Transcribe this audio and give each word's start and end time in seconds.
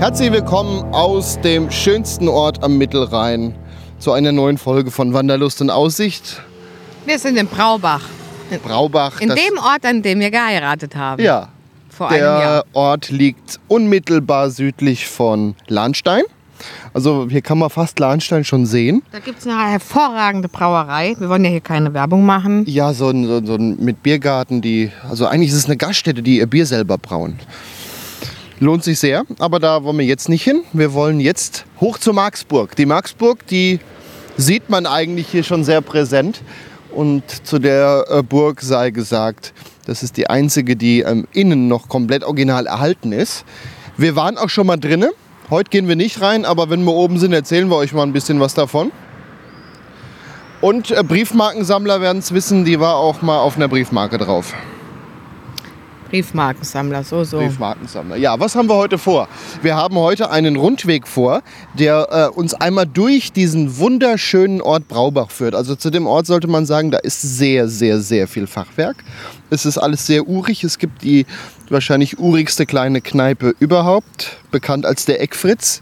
Herzlich 0.00 0.32
willkommen 0.32 0.82
aus 0.94 1.40
dem 1.40 1.70
schönsten 1.70 2.28
Ort 2.28 2.62
am 2.64 2.78
Mittelrhein 2.78 3.54
zu 3.98 4.12
einer 4.12 4.32
neuen 4.32 4.56
Folge 4.58 4.90
von 4.90 5.12
Wanderlust 5.12 5.60
und 5.60 5.70
Aussicht. 5.70 6.40
Wir 7.06 7.18
sind 7.18 7.36
in 7.36 7.46
Braubach. 7.46 8.02
Braubach. 8.64 9.20
In 9.20 9.28
dem 9.28 9.58
Ort, 9.58 9.84
an 9.84 10.02
dem 10.02 10.20
wir 10.20 10.30
geheiratet 10.30 10.96
haben. 10.96 11.22
ja, 11.22 11.48
Vor 11.90 12.08
einem 12.08 12.20
Jahr. 12.22 12.40
der 12.40 12.64
Ort 12.72 13.10
liegt 13.10 13.60
unmittelbar 13.68 14.50
südlich 14.50 15.06
von 15.06 15.54
Lahnstein. 15.68 16.22
Also 16.92 17.26
hier 17.30 17.40
kann 17.42 17.58
man 17.58 17.70
fast 17.70 17.98
Lahnstein 17.98 18.44
schon 18.44 18.66
sehen. 18.66 19.02
Da 19.12 19.18
gibt 19.18 19.38
es 19.40 19.46
eine 19.46 19.70
hervorragende 19.70 20.48
Brauerei. 20.48 21.14
Wir 21.18 21.28
wollen 21.28 21.44
ja 21.44 21.50
hier 21.50 21.60
keine 21.60 21.94
Werbung 21.94 22.24
machen. 22.26 22.64
Ja, 22.66 22.92
so, 22.92 23.08
ein- 23.10 23.46
so 23.46 23.54
ein 23.54 23.76
mit 23.82 24.02
Biergarten, 24.02 24.60
die, 24.60 24.90
also 25.08 25.26
eigentlich 25.26 25.50
ist 25.50 25.56
es 25.56 25.66
eine 25.66 25.76
Gaststätte, 25.76 26.22
die 26.22 26.38
ihr 26.38 26.46
Bier 26.46 26.66
selber 26.66 26.96
brauen. 26.98 27.38
Lohnt 28.62 28.84
sich 28.84 28.98
sehr, 28.98 29.24
aber 29.38 29.58
da 29.58 29.84
wollen 29.84 29.96
wir 29.96 30.04
jetzt 30.04 30.28
nicht 30.28 30.44
hin. 30.44 30.64
Wir 30.74 30.92
wollen 30.92 31.18
jetzt 31.18 31.64
hoch 31.80 31.96
zur 31.96 32.12
Marksburg. 32.12 32.76
Die 32.76 32.84
Marksburg, 32.84 33.46
die 33.46 33.80
sieht 34.36 34.68
man 34.68 34.84
eigentlich 34.84 35.28
hier 35.28 35.44
schon 35.44 35.64
sehr 35.64 35.80
präsent. 35.80 36.42
Und 36.92 37.24
zu 37.46 37.58
der 37.58 38.04
äh, 38.10 38.22
Burg 38.22 38.60
sei 38.60 38.90
gesagt, 38.90 39.54
das 39.86 40.02
ist 40.02 40.18
die 40.18 40.28
einzige, 40.28 40.76
die 40.76 41.00
ähm, 41.00 41.26
innen 41.32 41.68
noch 41.68 41.88
komplett 41.88 42.22
original 42.22 42.66
erhalten 42.66 43.12
ist. 43.12 43.46
Wir 43.96 44.14
waren 44.14 44.36
auch 44.36 44.50
schon 44.50 44.66
mal 44.66 44.76
drinnen. 44.76 45.10
Heute 45.48 45.70
gehen 45.70 45.88
wir 45.88 45.96
nicht 45.96 46.20
rein, 46.20 46.44
aber 46.44 46.68
wenn 46.68 46.84
wir 46.84 46.92
oben 46.92 47.18
sind, 47.18 47.32
erzählen 47.32 47.68
wir 47.70 47.76
euch 47.76 47.94
mal 47.94 48.02
ein 48.02 48.12
bisschen 48.12 48.40
was 48.40 48.52
davon. 48.52 48.92
Und 50.60 50.90
äh, 50.90 51.02
Briefmarkensammler 51.02 52.02
werden 52.02 52.18
es 52.18 52.34
wissen, 52.34 52.66
die 52.66 52.78
war 52.78 52.96
auch 52.96 53.22
mal 53.22 53.38
auf 53.38 53.56
einer 53.56 53.68
Briefmarke 53.68 54.18
drauf. 54.18 54.52
Briefmarkensammler, 56.10 57.04
so, 57.04 57.24
so. 57.24 57.38
Briefmarkensammler. 57.38 58.16
Ja, 58.16 58.38
was 58.38 58.56
haben 58.56 58.68
wir 58.68 58.74
heute 58.74 58.98
vor? 58.98 59.28
Wir 59.62 59.76
haben 59.76 59.94
heute 59.96 60.30
einen 60.30 60.56
Rundweg 60.56 61.06
vor, 61.06 61.42
der 61.78 62.08
äh, 62.34 62.36
uns 62.36 62.54
einmal 62.54 62.86
durch 62.86 63.32
diesen 63.32 63.78
wunderschönen 63.78 64.60
Ort 64.60 64.88
Braubach 64.88 65.30
führt. 65.30 65.54
Also 65.54 65.76
zu 65.76 65.90
dem 65.90 66.06
Ort 66.06 66.26
sollte 66.26 66.48
man 66.48 66.66
sagen, 66.66 66.90
da 66.90 66.98
ist 66.98 67.22
sehr, 67.22 67.68
sehr, 67.68 68.00
sehr 68.00 68.26
viel 68.26 68.46
Fachwerk. 68.46 68.96
Es 69.50 69.64
ist 69.64 69.78
alles 69.78 70.06
sehr 70.06 70.28
urig. 70.28 70.64
Es 70.64 70.78
gibt 70.78 71.02
die 71.02 71.26
wahrscheinlich 71.68 72.18
urigste 72.18 72.66
kleine 72.66 73.00
Kneipe 73.00 73.54
überhaupt, 73.60 74.38
bekannt 74.50 74.86
als 74.86 75.04
der 75.04 75.22
Eckfritz. 75.22 75.80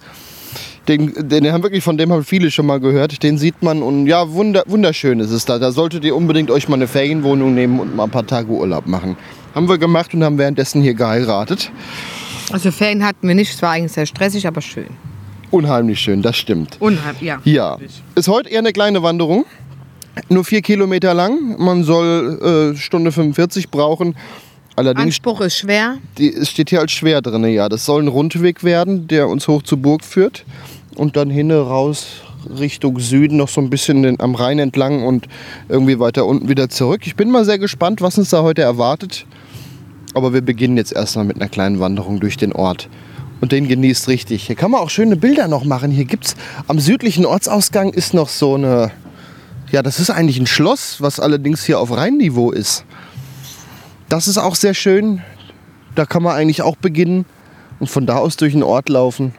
Den, 0.88 1.28
den 1.28 1.52
haben 1.52 1.62
wirklich, 1.62 1.84
von 1.84 1.98
dem 1.98 2.10
haben 2.12 2.24
viele 2.24 2.50
schon 2.50 2.64
mal 2.64 2.80
gehört. 2.80 3.22
Den 3.22 3.36
sieht 3.36 3.62
man 3.62 3.82
und 3.82 4.06
ja, 4.06 4.30
wunder, 4.32 4.62
wunderschön 4.66 5.20
ist 5.20 5.30
es 5.30 5.44
da. 5.44 5.58
Da 5.58 5.70
solltet 5.70 6.04
ihr 6.04 6.16
unbedingt 6.16 6.50
euch 6.50 6.68
mal 6.68 6.76
eine 6.76 6.86
Ferienwohnung 6.86 7.54
nehmen 7.54 7.78
und 7.78 7.94
mal 7.94 8.04
ein 8.04 8.10
paar 8.10 8.26
Tage 8.26 8.48
Urlaub 8.48 8.86
machen. 8.86 9.16
Haben 9.58 9.68
wir 9.68 9.78
gemacht 9.78 10.14
und 10.14 10.22
haben 10.22 10.38
währenddessen 10.38 10.82
hier 10.82 10.94
geheiratet. 10.94 11.72
Also 12.52 12.70
Ferien 12.70 13.04
hatten 13.04 13.26
wir 13.26 13.34
nicht. 13.34 13.52
Es 13.52 13.60
war 13.60 13.72
eigentlich 13.72 13.90
sehr 13.90 14.06
stressig, 14.06 14.46
aber 14.46 14.60
schön. 14.60 14.86
Unheimlich 15.50 15.98
schön, 15.98 16.22
das 16.22 16.36
stimmt. 16.36 16.76
Unheimlich, 16.78 17.22
ja. 17.22 17.40
Ja, 17.42 17.76
ist 18.14 18.28
heute 18.28 18.50
eher 18.50 18.60
eine 18.60 18.72
kleine 18.72 19.02
Wanderung. 19.02 19.46
Nur 20.28 20.44
vier 20.44 20.62
Kilometer 20.62 21.12
lang. 21.12 21.56
Man 21.58 21.82
soll 21.82 22.72
äh, 22.72 22.78
Stunde 22.78 23.10
45 23.10 23.68
brauchen. 23.68 24.14
Allerdings 24.76 25.06
Anspruch 25.16 25.40
ist 25.40 25.58
schwer. 25.58 25.98
die, 26.18 26.32
es 26.32 26.50
steht 26.50 26.70
hier 26.70 26.78
als 26.78 26.92
schwer 26.92 27.20
drin. 27.20 27.42
Ja, 27.46 27.68
das 27.68 27.84
soll 27.84 28.00
ein 28.00 28.06
Rundweg 28.06 28.62
werden, 28.62 29.08
der 29.08 29.26
uns 29.26 29.48
hoch 29.48 29.64
zur 29.64 29.78
Burg 29.78 30.04
führt. 30.04 30.44
Und 30.94 31.16
dann 31.16 31.30
hin 31.30 31.50
raus 31.50 32.22
Richtung 32.60 33.00
Süden 33.00 33.38
noch 33.38 33.48
so 33.48 33.60
ein 33.60 33.70
bisschen 33.70 34.04
den, 34.04 34.20
am 34.20 34.36
Rhein 34.36 34.60
entlang 34.60 35.04
und 35.04 35.26
irgendwie 35.68 35.98
weiter 35.98 36.26
unten 36.26 36.48
wieder 36.48 36.68
zurück. 36.68 37.00
Ich 37.06 37.16
bin 37.16 37.28
mal 37.28 37.44
sehr 37.44 37.58
gespannt, 37.58 38.00
was 38.00 38.18
uns 38.18 38.30
da 38.30 38.42
heute 38.42 38.62
erwartet. 38.62 39.26
Aber 40.18 40.32
wir 40.32 40.40
beginnen 40.40 40.76
jetzt 40.76 40.92
erstmal 40.92 41.24
mit 41.24 41.36
einer 41.36 41.48
kleinen 41.48 41.78
Wanderung 41.78 42.18
durch 42.18 42.36
den 42.36 42.52
Ort. 42.52 42.88
Und 43.40 43.52
den 43.52 43.68
genießt 43.68 44.08
richtig. 44.08 44.48
Hier 44.48 44.56
kann 44.56 44.72
man 44.72 44.80
auch 44.80 44.90
schöne 44.90 45.14
Bilder 45.14 45.46
noch 45.46 45.62
machen. 45.62 45.92
Hier 45.92 46.06
gibt's 46.06 46.34
am 46.66 46.80
südlichen 46.80 47.24
Ortsausgang 47.24 47.92
ist 47.92 48.14
noch 48.14 48.28
so 48.28 48.56
eine. 48.56 48.90
Ja, 49.70 49.80
das 49.84 50.00
ist 50.00 50.10
eigentlich 50.10 50.40
ein 50.40 50.48
Schloss, 50.48 51.00
was 51.00 51.20
allerdings 51.20 51.62
hier 51.62 51.78
auf 51.78 51.96
Rheinniveau 51.96 52.50
ist. 52.50 52.84
Das 54.08 54.26
ist 54.26 54.38
auch 54.38 54.56
sehr 54.56 54.74
schön. 54.74 55.22
Da 55.94 56.04
kann 56.04 56.24
man 56.24 56.34
eigentlich 56.34 56.62
auch 56.62 56.74
beginnen 56.74 57.24
und 57.78 57.88
von 57.88 58.04
da 58.04 58.16
aus 58.16 58.36
durch 58.36 58.54
den 58.54 58.64
Ort 58.64 58.88
laufen. 58.88 59.36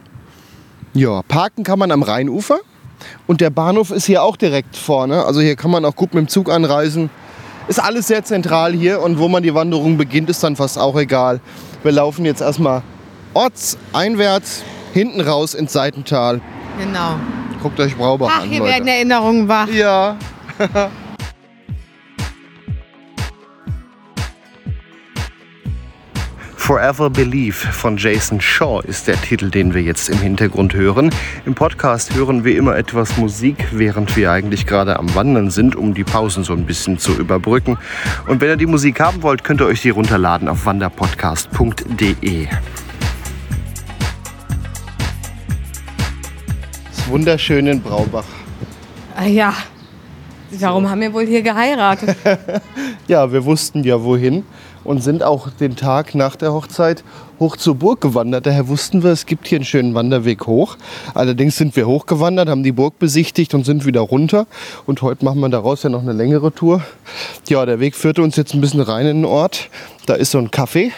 Ja, 0.93 1.23
parken 1.23 1.65
kann 1.65 1.77
man 1.77 1.91
am 1.91 2.03
Rheinufer. 2.03 2.59
Und 3.27 3.41
der 3.41 3.49
Bahnhof 3.49 3.91
ist 3.91 4.05
hier 4.05 4.23
auch 4.23 4.37
direkt 4.37 4.77
vorne. 4.77 5.25
Also 5.25 5.41
hier 5.41 5.57
kann 5.57 5.71
man 5.71 5.83
auch 5.83 5.97
gut 5.97 6.13
mit 6.13 6.23
dem 6.25 6.27
Zug 6.29 6.49
anreisen. 6.49 7.09
Ist 7.69 7.79
alles 7.79 8.07
sehr 8.07 8.23
zentral 8.23 8.73
hier 8.73 8.99
und 8.99 9.19
wo 9.19 9.27
man 9.27 9.43
die 9.43 9.53
Wanderung 9.53 9.95
beginnt, 9.95 10.27
ist 10.27 10.43
dann 10.43 10.55
fast 10.55 10.79
auch 10.79 10.97
egal. 10.97 11.39
Wir 11.83 11.91
laufen 11.91 12.25
jetzt 12.25 12.41
erstmal 12.41 12.81
ortseinwärts, 13.35 14.63
hinten 14.91 15.21
raus 15.21 15.53
ins 15.53 15.73
Seitental. 15.73 16.41
Genau. 16.79 17.19
Guckt 17.61 17.79
euch 17.79 17.95
Braubach 17.95 18.31
Ach, 18.33 18.41
an, 18.41 18.49
hier 18.49 18.61
Leute. 18.61 18.71
werden 18.71 18.87
Erinnerungen 18.87 19.47
wach. 19.47 19.67
Ja. 19.67 20.17
Forever 26.69 27.09
Believe 27.09 27.55
von 27.55 27.97
Jason 27.97 28.39
Shaw 28.39 28.83
ist 28.85 29.07
der 29.07 29.19
Titel, 29.19 29.49
den 29.49 29.73
wir 29.73 29.81
jetzt 29.81 30.07
im 30.07 30.19
Hintergrund 30.19 30.75
hören. 30.75 31.09
Im 31.47 31.55
Podcast 31.55 32.13
hören 32.13 32.43
wir 32.43 32.55
immer 32.55 32.77
etwas 32.77 33.17
Musik, 33.17 33.69
während 33.71 34.15
wir 34.15 34.31
eigentlich 34.31 34.67
gerade 34.67 34.99
am 34.99 35.15
Wandern 35.15 35.49
sind, 35.49 35.75
um 35.75 35.95
die 35.95 36.03
Pausen 36.03 36.43
so 36.43 36.53
ein 36.53 36.67
bisschen 36.67 36.99
zu 36.99 37.13
überbrücken. 37.13 37.79
Und 38.27 38.39
wenn 38.39 38.49
ihr 38.49 38.55
die 38.55 38.67
Musik 38.67 38.99
haben 38.99 39.23
wollt, 39.23 39.43
könnt 39.43 39.61
ihr 39.61 39.65
euch 39.65 39.81
die 39.81 39.89
runterladen 39.89 40.47
auf 40.47 40.67
wanderpodcast.de. 40.67 42.47
Wunderschön 47.07 47.65
in 47.65 47.81
Braubach. 47.81 48.25
Ah, 49.15 49.25
ja. 49.25 49.55
Warum 50.51 50.87
haben 50.87 51.01
wir 51.01 51.13
wohl 51.13 51.25
hier 51.25 51.41
geheiratet? 51.41 52.15
Ja, 53.07 53.31
wir 53.31 53.43
wussten 53.43 53.83
ja 53.83 54.03
wohin 54.03 54.43
und 54.83 55.03
sind 55.03 55.23
auch 55.23 55.49
den 55.49 55.75
Tag 55.75 56.15
nach 56.15 56.35
der 56.35 56.53
Hochzeit 56.53 57.03
hoch 57.39 57.57
zur 57.57 57.75
Burg 57.75 58.01
gewandert. 58.01 58.45
Daher 58.45 58.67
wussten 58.67 59.03
wir, 59.03 59.11
es 59.11 59.25
gibt 59.25 59.47
hier 59.47 59.57
einen 59.57 59.65
schönen 59.65 59.93
Wanderweg 59.93 60.47
hoch. 60.47 60.77
Allerdings 61.13 61.57
sind 61.57 61.75
wir 61.75 61.87
hochgewandert, 61.87 62.49
haben 62.49 62.63
die 62.63 62.71
Burg 62.71 62.99
besichtigt 62.99 63.53
und 63.53 63.65
sind 63.65 63.85
wieder 63.85 64.01
runter. 64.01 64.47
Und 64.85 65.01
heute 65.01 65.23
machen 65.25 65.39
wir 65.39 65.49
daraus 65.49 65.83
ja 65.83 65.89
noch 65.89 66.01
eine 66.01 66.13
längere 66.13 66.53
Tour. 66.53 66.81
Ja, 67.47 67.65
der 67.65 67.79
Weg 67.79 67.95
führte 67.95 68.21
uns 68.21 68.35
jetzt 68.35 68.53
ein 68.53 68.61
bisschen 68.61 68.81
rein 68.81 69.05
in 69.05 69.17
den 69.17 69.25
Ort. 69.25 69.69
Da 70.05 70.15
ist 70.15 70.31
so 70.31 70.37
ein 70.37 70.49
Café. 70.49 70.91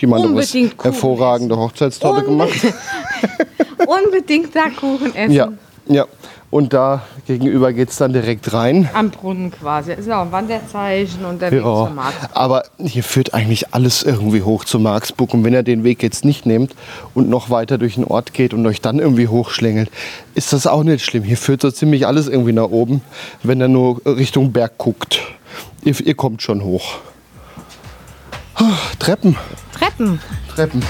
Die 0.00 0.06
Mann 0.06 0.34
Kuchen 0.34 0.72
hervorragende 0.82 1.56
Hochzeitstorte 1.56 2.24
gemacht. 2.24 2.52
Unbedingt 3.86 4.54
da 4.54 4.68
Kuchen 4.68 5.14
essen. 5.14 5.32
Ja, 5.32 5.52
ja. 5.86 6.06
Und 6.50 6.72
da 6.72 7.02
gegenüber 7.26 7.72
geht 7.72 7.90
es 7.90 7.96
dann 7.96 8.12
direkt 8.12 8.52
rein. 8.52 8.88
Am 8.94 9.10
Brunnen 9.10 9.50
quasi. 9.50 9.92
Ist 9.92 10.08
auch 10.10 10.22
ein 10.22 10.32
Wanderzeichen 10.32 11.24
und 11.24 11.42
der 11.42 11.50
Weg 11.50 11.58
Ja, 11.58 11.64
zur 11.64 11.90
Markt. 11.90 12.16
aber 12.34 12.62
hier 12.78 13.02
führt 13.02 13.34
eigentlich 13.34 13.74
alles 13.74 14.04
irgendwie 14.04 14.42
hoch 14.42 14.64
zu 14.64 14.78
Marksburg. 14.78 15.34
Und 15.34 15.42
wenn 15.44 15.52
ihr 15.52 15.64
den 15.64 15.82
Weg 15.82 16.02
jetzt 16.04 16.24
nicht 16.24 16.46
nehmt 16.46 16.74
und 17.14 17.28
noch 17.28 17.50
weiter 17.50 17.78
durch 17.78 17.96
den 17.96 18.04
Ort 18.04 18.32
geht 18.32 18.54
und 18.54 18.64
euch 18.66 18.80
dann 18.80 19.00
irgendwie 19.00 19.26
hochschlängelt, 19.28 19.90
ist 20.34 20.52
das 20.52 20.66
auch 20.68 20.84
nicht 20.84 21.04
schlimm. 21.04 21.24
Hier 21.24 21.36
führt 21.36 21.62
so 21.62 21.70
ziemlich 21.70 22.06
alles 22.06 22.28
irgendwie 22.28 22.52
nach 22.52 22.68
oben, 22.70 23.02
wenn 23.42 23.60
ihr 23.60 23.68
nur 23.68 24.00
Richtung 24.06 24.52
Berg 24.52 24.78
guckt. 24.78 25.20
Ihr, 25.82 25.98
ihr 26.06 26.14
kommt 26.14 26.42
schon 26.42 26.62
hoch. 26.62 26.98
Treppen, 28.98 29.36
Treppen. 29.72 30.20
Treppen. 30.54 30.82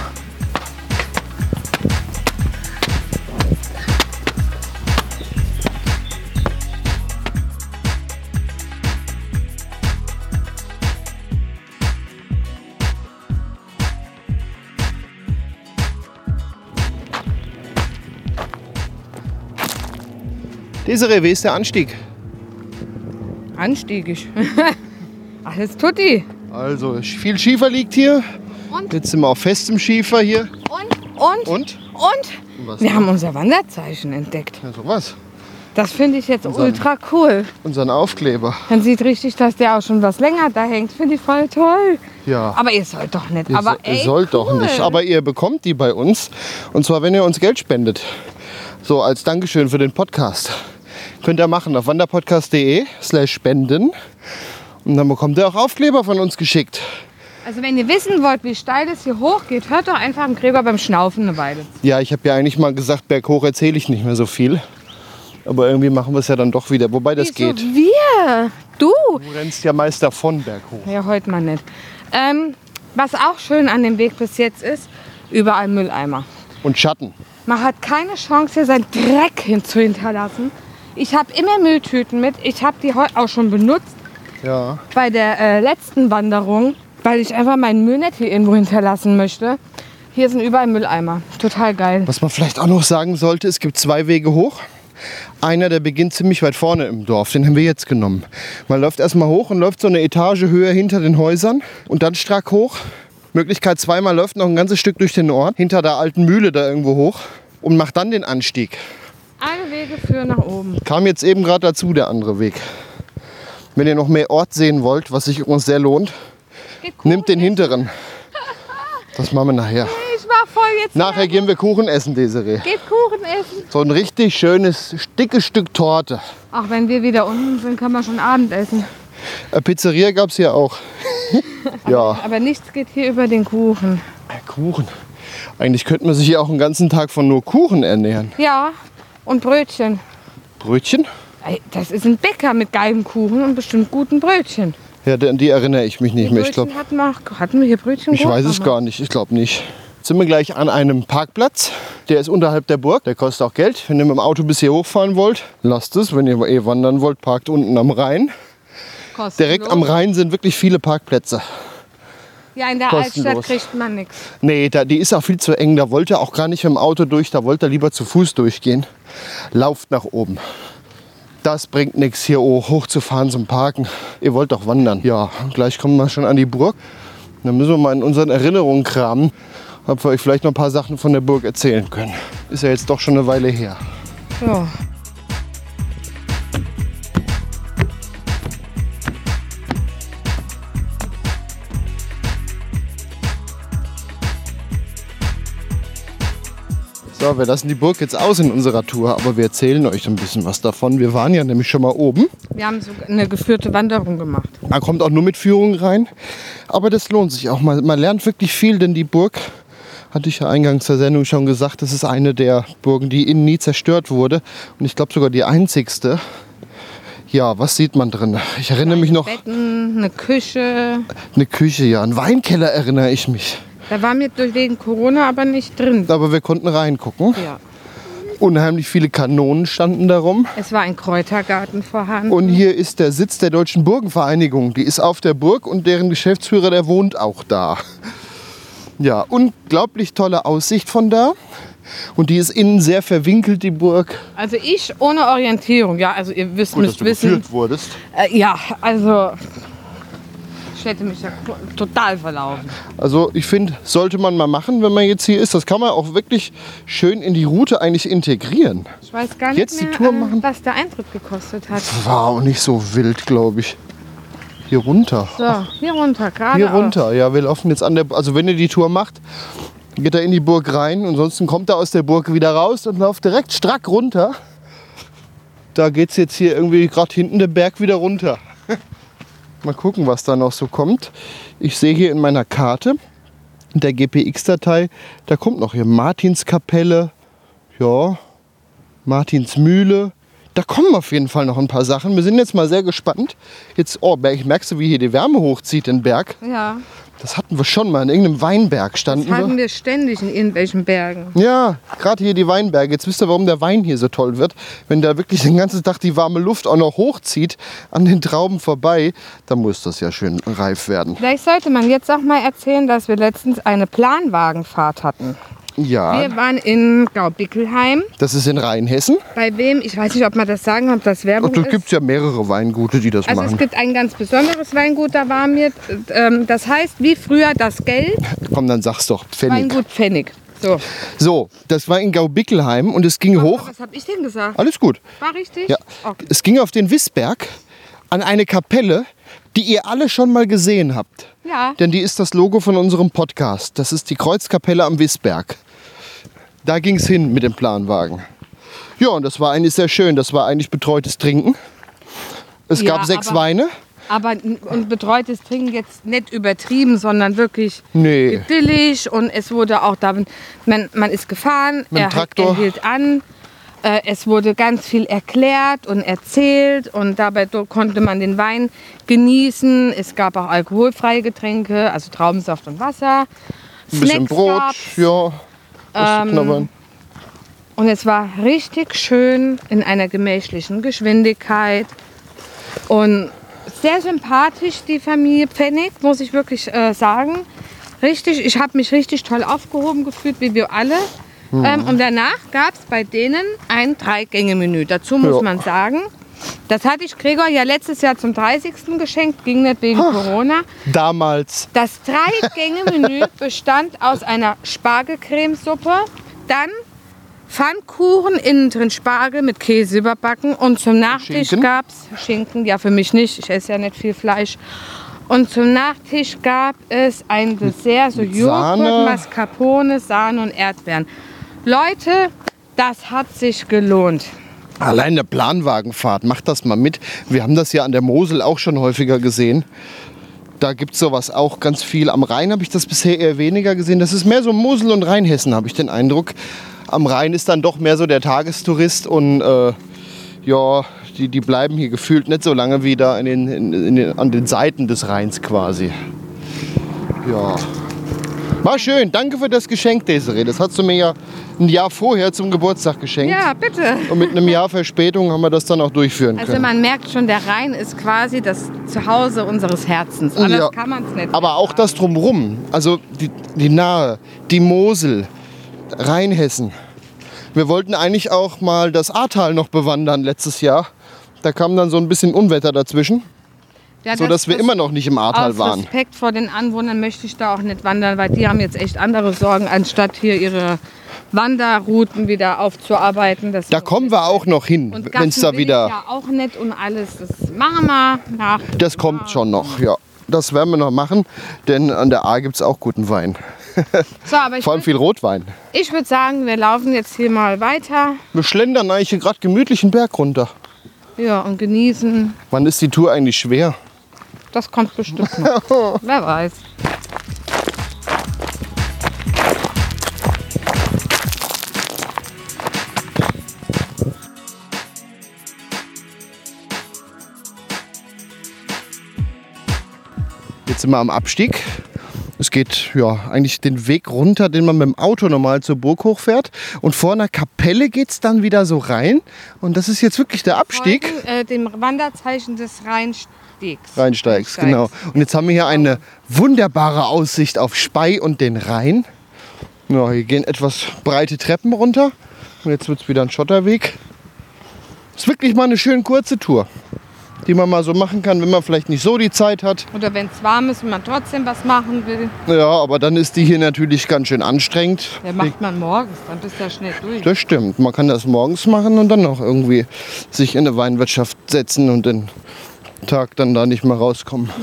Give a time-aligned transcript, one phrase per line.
[20.87, 21.97] Desiree, wie ist der Anstieg?
[23.57, 24.29] Anstiegig.
[25.45, 26.25] Alles tutti.
[26.53, 28.23] Also, viel Schiefer liegt hier.
[28.71, 28.93] Und?
[28.93, 30.49] Jetzt sind wir auf festem Schiefer hier.
[30.71, 31.21] Und?
[31.21, 31.49] Und?
[31.49, 31.79] Und?
[31.95, 32.67] Und?
[32.67, 34.61] Was Wir haben unser Wanderzeichen entdeckt.
[34.63, 35.15] Ja, sowas.
[35.75, 37.45] Das finde ich jetzt ultra cool.
[37.65, 38.55] Unseren Aufkleber.
[38.71, 40.91] Man sieht richtig, dass der auch schon was länger da hängt.
[40.93, 41.99] Finde ich voll toll.
[42.25, 42.55] Ja.
[42.57, 43.51] Aber ihr sollt doch nicht.
[43.51, 44.41] Ihr, aber so, ey, ihr sollt cool.
[44.47, 44.81] doch nicht.
[44.81, 46.31] Aber ihr bekommt die bei uns.
[46.73, 48.01] Und zwar, wenn ihr uns Geld spendet.
[48.83, 50.51] So als Dankeschön für den Podcast.
[51.25, 53.93] Könnt ihr machen auf wanderpodcast.de slash spenden.
[54.85, 56.81] Und dann bekommt ihr auch Aufkleber von uns geschickt.
[57.45, 60.63] Also wenn ihr wissen wollt, wie steil es hier hochgeht, hört doch einfach am Gräber
[60.63, 61.65] beim Schnaufen eine Weile.
[61.83, 64.61] Ja, ich habe ja eigentlich mal gesagt, berghoch erzähle ich nicht mehr so viel.
[65.45, 66.91] Aber irgendwie machen wir es ja dann doch wieder.
[66.91, 67.63] Wobei das Wieso geht.
[67.63, 68.51] wir?
[68.79, 68.93] Du?
[69.13, 70.85] Du rennst ja meist davon berghoch.
[70.87, 71.63] Ja, heute mal nicht.
[72.13, 72.55] Ähm,
[72.97, 74.89] was auch schön an dem Weg bis jetzt ist,
[75.31, 76.25] überall Mülleimer.
[76.63, 77.15] Und Schatten.
[77.47, 80.51] Man hat keine Chance, hier seinen Dreck hin zu hinterlassen.
[80.97, 82.35] Ich habe immer Mülltüten mit.
[82.43, 83.95] Ich habe die heute auch schon benutzt
[84.43, 84.79] Ja.
[84.95, 89.59] bei der äh, letzten Wanderung, weil ich einfach meinen Müll nicht hier irgendwo hinterlassen möchte.
[90.15, 91.21] Hier sind überall Mülleimer.
[91.39, 92.03] Total geil.
[92.07, 94.61] Was man vielleicht auch noch sagen sollte, es gibt zwei Wege hoch.
[95.43, 98.25] Einer, der beginnt ziemlich weit vorne im Dorf, den haben wir jetzt genommen.
[98.69, 102.15] Man läuft erstmal hoch und läuft so eine Etage höher hinter den Häusern und dann
[102.15, 102.79] strack hoch.
[103.35, 106.67] Möglichkeit zweimal läuft noch ein ganzes Stück durch den Ort, hinter der alten Mühle da
[106.67, 107.21] irgendwo hoch
[107.61, 108.79] und macht dann den Anstieg.
[109.39, 110.79] Alle Wege führen nach oben.
[110.85, 112.55] Kam jetzt eben gerade dazu, der andere Weg.
[113.75, 116.13] Wenn ihr noch mehr Ort sehen wollt, was sich uns sehr lohnt,
[116.83, 116.93] cool.
[117.05, 117.91] nimmt den hinteren.
[119.17, 119.89] Das machen wir nachher.
[120.17, 120.97] Ich war voll jetzt.
[120.97, 122.59] Nachher gehen wir Kuchen essen, Desiree.
[122.59, 123.65] Geht Kuchen essen.
[123.71, 126.21] So ein richtig schönes, dickes Stück Torte.
[126.53, 128.85] Auch wenn wir wieder unten sind, kann man schon Abend essen.
[129.53, 130.77] Eine Pizzeria gab es hier auch.
[131.89, 134.01] ja, Aber nichts geht hier über den Kuchen.
[134.47, 134.87] Kuchen.
[135.59, 138.33] Eigentlich könnte man sich hier auch einen ganzen Tag von nur Kuchen ernähren.
[138.39, 138.73] Ja,
[139.27, 140.01] und Brötchen.
[140.59, 141.07] Brötchen?
[141.71, 144.75] Das ist ein Bäcker mit geilem Kuchen und bestimmt guten Brötchen.
[145.05, 146.43] Ja, an die erinnere ich mich nicht Die mehr.
[146.45, 148.15] Ich, glaub, Brötchen hatten, wir, hatten wir hier Brötchen?
[148.15, 148.99] ich weiß es gar nicht.
[149.01, 149.63] Ich glaube nicht.
[149.99, 151.73] Jetzt sind wir gleich an einem Parkplatz.
[152.09, 153.05] Der ist unterhalb der Burg.
[153.05, 153.85] Der kostet auch Geld.
[153.89, 156.15] Wenn ihr mit dem Auto bis hier hochfahren wollt, lasst es.
[156.15, 158.31] Wenn ihr eh wandern wollt, parkt unten am Rhein.
[159.39, 161.41] Direkt am Rhein sind wirklich viele Parkplätze.
[162.57, 163.37] Ja, in der kostenlos.
[163.37, 164.17] Altstadt kriegt man nichts.
[164.41, 165.77] Nee, da, die ist auch viel zu eng.
[165.77, 167.31] Da wollt ihr auch gar nicht mit dem Auto durch.
[167.31, 168.87] Da wollt ihr lieber zu Fuß durchgehen.
[169.53, 170.39] Lauft nach oben.
[171.43, 173.87] Das bringt nichts, hier hoch, hochzufahren zum Parken.
[174.21, 175.01] Ihr wollt doch wandern.
[175.05, 176.75] Ja, gleich kommen wir schon an die Burg.
[177.45, 179.31] Dann müssen wir mal in unseren Erinnerungen kramen,
[179.87, 182.13] ob wir euch vielleicht noch ein paar Sachen von der Burg erzählen können.
[182.51, 183.77] Ist ja jetzt doch schon eine Weile her.
[184.45, 184.67] Ja.
[197.19, 200.17] So, wir lassen die Burg jetzt aus in unserer Tour, aber wir erzählen euch ein
[200.17, 200.99] bisschen was davon.
[200.99, 202.27] Wir waren ja nämlich schon mal oben.
[202.55, 204.51] Wir haben sogar eine geführte Wanderung gemacht.
[204.69, 206.09] Man kommt auch nur mit Führung rein.
[206.69, 207.81] Aber das lohnt sich auch mal.
[207.81, 209.41] Man lernt wirklich viel, denn die Burg,
[210.11, 213.45] hatte ich ja eingangs der Sendung schon gesagt, das ist eine der Burgen, die innen
[213.45, 214.43] nie zerstört wurde.
[214.79, 216.21] Und ich glaube sogar die einzigste.
[217.33, 218.39] Ja, was sieht man drin?
[218.61, 221.01] Ich erinnere mich noch, Betten, eine Küche.
[221.35, 223.59] eine Küche, ja, ein Weinkeller erinnere ich mich.
[223.91, 226.07] Da waren wir durch wegen Corona aber nicht drin.
[226.09, 227.35] Aber wir konnten reingucken.
[227.45, 227.59] Ja.
[228.39, 230.47] Unheimlich viele Kanonen standen darum.
[230.57, 232.33] Es war ein Kräutergarten vorhanden.
[232.33, 234.75] Und hier ist der Sitz der Deutschen Burgenvereinigung.
[234.75, 237.79] Die ist auf der Burg und deren Geschäftsführer, der wohnt auch da.
[238.99, 241.33] Ja, unglaublich tolle Aussicht von da.
[242.17, 244.19] Und die ist innen sehr verwinkelt, die Burg.
[244.35, 245.99] also ich ohne Orientierung.
[245.99, 247.31] Ja, also ihr wisst, Gut, dass müsst du wissen.
[247.31, 247.91] geführt wurdest.
[248.17, 249.31] Äh, ja, also
[250.87, 251.31] hätte mich ja
[251.77, 252.69] total verlaufen.
[252.97, 255.55] Also ich finde, sollte man mal machen, wenn man jetzt hier ist.
[255.55, 256.53] Das kann man auch wirklich
[256.87, 258.87] schön in die Route eigentlich integrieren.
[259.03, 260.43] Ich weiß gar nicht Jetzt die mehr, Tour äh, machen?
[260.43, 261.83] was der Eintritt gekostet hat.
[262.05, 263.77] War auch nicht so wild, glaube ich.
[264.69, 265.29] Hier runter.
[265.39, 266.57] So, hier runter, gerade.
[266.57, 269.21] Hier runter, ja, wir laufen jetzt an der, also wenn ihr die Tour macht,
[269.95, 272.99] geht er in die Burg rein, ansonsten kommt er aus der Burg wieder raus und
[272.99, 274.33] läuft direkt strack runter.
[275.75, 278.39] Da geht es jetzt hier irgendwie gerade hinten den Berg wieder runter.
[279.67, 281.11] Mal gucken, was da noch so kommt.
[281.59, 282.95] Ich sehe hier in meiner Karte,
[283.75, 284.89] in der GPX-Datei,
[285.27, 287.11] da kommt noch hier Martinskapelle,
[287.81, 288.17] ja,
[289.05, 290.13] Martinsmühle.
[290.55, 292.15] Da kommen auf jeden Fall noch ein paar Sachen.
[292.15, 293.37] Wir sind jetzt mal sehr gespannt.
[293.77, 296.37] Jetzt, oh, ich merkst du, wie hier die Wärme hochzieht, den Berg.
[296.43, 296.77] Ja,
[297.21, 298.03] Das hatten wir schon mal.
[298.03, 299.57] In irgendeinem Weinberg standen das hatten wir.
[299.65, 301.27] wir ständig in irgendwelchen Bergen.
[301.35, 302.93] Ja, gerade hier die Weinberge.
[302.93, 304.55] Jetzt wisst ihr, warum der Wein hier so toll wird.
[304.89, 307.57] Wenn da wirklich den ganzen Tag die warme Luft auch noch hochzieht
[307.91, 309.13] an den Trauben vorbei,
[309.47, 311.17] dann muss das ja schön reif werden.
[311.17, 315.37] Vielleicht sollte man jetzt auch mal erzählen, dass wir letztens eine Planwagenfahrt hatten.
[315.77, 318.03] Ja, Wir waren in Gaubickelheim.
[318.19, 319.19] das ist in Rheinhessen.
[319.35, 319.81] Bei wem?
[319.83, 321.71] Ich weiß nicht, ob man das sagen kann, ob das Werbung da ist.
[321.71, 323.59] gibt es ja mehrere Weingute, die das Also es machen.
[323.59, 325.73] gibt ein ganz besonderes Weingut, da waren wir.
[326.11, 328.17] Ähm, das heißt, wie früher das Geld,
[328.55, 329.27] Komm, dann sag's doch.
[329.29, 329.59] Pfennig.
[329.65, 330.33] Weingut Pfennig.
[330.63, 330.81] So.
[331.19, 333.69] So, das war in Gaubickelheim und es ging hoch.
[333.69, 334.59] Was habe ich denn gesagt?
[334.59, 335.01] Alles gut.
[335.21, 335.69] War richtig?
[335.69, 335.77] Ja.
[336.05, 336.25] Okay.
[336.31, 337.47] Es ging auf den Wissberg
[338.09, 339.05] an eine Kapelle,
[339.57, 341.27] die ihr alle schon mal gesehen habt.
[341.45, 341.75] Ja.
[341.79, 343.79] Denn die ist das Logo von unserem Podcast.
[343.79, 345.57] Das ist die Kreuzkapelle am Wissberg.
[346.67, 348.23] Da ging es hin mit dem Planwagen.
[348.99, 350.17] Ja, und das war eigentlich sehr schön.
[350.17, 351.55] Das war eigentlich betreutes Trinken.
[352.69, 353.69] Es Ja, gab sechs aber- Weine.
[354.09, 354.35] Aber
[354.71, 358.35] und betreutes Trinken jetzt nicht übertrieben, sondern wirklich Nee.
[358.37, 359.07] idyllisch.
[359.09, 360.13] Und es wurde auch da,
[360.65, 362.49] man, man ist gefahren, er, Traktor.
[362.51, 363.23] er hielt an.
[363.83, 368.71] Äh, es wurde ganz viel erklärt und erzählt und dabei konnte man den Wein
[369.07, 369.93] genießen.
[369.93, 373.27] Es gab auch alkoholfreie Getränke, also Traubensaft und Wasser.
[373.93, 374.59] Ein bisschen Snacks Brot.
[374.59, 374.97] gab's.
[374.97, 375.33] Ja.
[375.97, 376.69] Was Ähm, knabbern.
[377.77, 381.87] Und es war richtig schön in einer gemächlichen Geschwindigkeit.
[382.89, 383.31] Und
[383.83, 387.41] sehr sympathisch, die Familie Pfennig, muss ich wirklich äh, sagen.
[388.03, 390.95] Richtig, ich habe mich richtig toll aufgehoben gefühlt, wie wir alle.
[391.53, 394.85] Ähm, und danach gab es bei denen ein Drei-Gänge-Menü.
[394.85, 395.43] Dazu muss Ja.
[395.43, 396.01] man sagen,
[396.69, 398.75] das hatte ich Gregor ja letztes Jahr zum 30.
[398.99, 400.63] geschenkt, ging nicht wegen Corona.
[400.87, 401.69] Damals.
[401.73, 405.93] Das Drei-Gänge-Menü bestand aus einer Spargelcremesuppe,
[406.49, 406.71] dann
[407.49, 411.61] Pfannkuchen, innen drin Spargel mit Käse überbacken und zum Nachtisch Schinken?
[411.61, 414.59] gab es Schinken, ja für mich nicht, ich esse ja nicht viel Fleisch.
[415.29, 419.05] Und zum Nachtisch gab es ein Dessert, so Joghurt, Sahne?
[419.05, 421.07] Mascarpone, Sahne und Erdbeeren.
[421.65, 422.31] Leute,
[422.77, 424.25] das hat sich gelohnt.
[424.79, 427.01] Allein eine Planwagenfahrt, macht das mal mit.
[427.29, 429.65] Wir haben das ja an der Mosel auch schon häufiger gesehen.
[430.61, 432.11] Da gibt es sowas auch ganz viel.
[432.11, 433.99] Am Rhein habe ich das bisher eher weniger gesehen.
[433.99, 436.35] Das ist mehr so Mosel und Rheinhessen, habe ich den Eindruck.
[436.89, 439.73] Am Rhein ist dann doch mehr so der Tagestourist und äh,
[440.45, 440.85] ja,
[441.19, 444.19] die, die bleiben hier gefühlt nicht so lange wie da in den, in, in den,
[444.19, 445.91] an den Seiten des Rheins quasi.
[447.31, 447.57] Ja.
[448.67, 450.43] War schön, danke für das Geschenk, Desiree.
[450.43, 451.15] Das hast du mir ja
[451.61, 453.31] ein Jahr vorher zum Geburtstag geschenkt.
[453.31, 453.97] Ja, bitte.
[454.11, 456.63] Und mit einem Jahr Verspätung haben wir das dann auch durchführen Also können.
[456.63, 460.37] man merkt schon, der Rhein ist quasi das Zuhause unseres Herzens.
[460.37, 460.69] Anders Ja.
[460.71, 461.33] kann man es nicht.
[461.33, 464.19] Aber auch das drumherum, also die, die Nahe,
[464.51, 465.29] die Mosel,
[465.97, 466.73] Rheinhessen.
[467.55, 470.89] Wir wollten eigentlich auch mal das Ahrtal noch bewandern letztes Jahr.
[471.43, 473.23] Da kam dann so ein bisschen Unwetter dazwischen,
[474.07, 475.81] Ja, sodass das- wir immer noch nicht im Ahrtal Aus waren.
[475.81, 478.99] Respekt vor den Anwohnern möchte ich da auch nicht wandern, weil die haben jetzt echt
[478.99, 480.79] andere Sorgen, anstatt hier ihre
[481.33, 483.53] Wanderrouten wieder aufzuarbeiten.
[483.53, 485.89] Das Da kommen wir auch noch hin, wenn es da wieder.
[485.89, 487.19] Ja auch nicht und alles.
[487.19, 488.61] Das machen wir nach.
[488.79, 489.97] Das kommt schon noch, ja.
[490.29, 491.25] Das werden wir noch machen,
[491.69, 493.37] denn an der A gibt es auch guten Wein.
[493.77, 493.83] So,
[494.25, 495.45] Vor allem würde viel Rotwein.
[495.73, 499.91] ich würd sagen, wir laufen jetzt hier mal weiter Wir schlendern eigentlich gerade gemütlich einen
[499.91, 500.49] Berg runter.
[501.19, 502.33] ja, und genießen.
[502.51, 503.75] Wann ist die Tour eigentlich schwer?
[504.57, 506.01] Das kommt bestimmt noch.
[506.01, 506.53] Wer weiß.
[520.67, 521.63] Jetzt sind wir am Abstieg.
[522.39, 526.05] Es geht ja eigentlich den Weg runter, den man mit dem Auto normal zur Burg
[526.05, 526.51] hochfährt.
[526.81, 529.21] Und vor einer Kapelle geht es dann wieder so rein.
[529.61, 531.07] Und das ist jetzt wirklich der Abstieg.
[531.07, 532.87] Folgen, äh, dem Wanderzeichen des
[533.61, 533.97] Rheinstiegs.
[533.97, 534.91] Rheinsteigs, genau.
[535.13, 535.99] Und jetzt haben wir hier eine
[536.29, 539.05] wunderbare Aussicht auf Spey und den Rhein.
[539.89, 542.13] Ja, hier gehen etwas breite Treppen runter.
[542.65, 543.95] Und jetzt wird es wieder ein Schotterweg.
[545.17, 546.67] Ist wirklich mal eine schön kurze Tour,
[547.47, 549.87] die man mal so machen kann, wenn man vielleicht nicht so die Zeit hat.
[549.95, 553.37] Oder wenn es warm ist und man trotzdem was machen will, Ja, aber dann ist
[553.37, 555.09] die hier natürlich ganz schön anstrengend.
[555.25, 557.23] der macht man morgens, dann bist du ja schnell durch.
[557.23, 557.79] Das stimmt.
[557.79, 559.87] Man kann das morgens machen und dann noch irgendwie
[560.31, 562.29] sich in eine Weinwirtschaft setzen und den
[563.07, 564.51] Tag dann da nicht mehr rauskommen.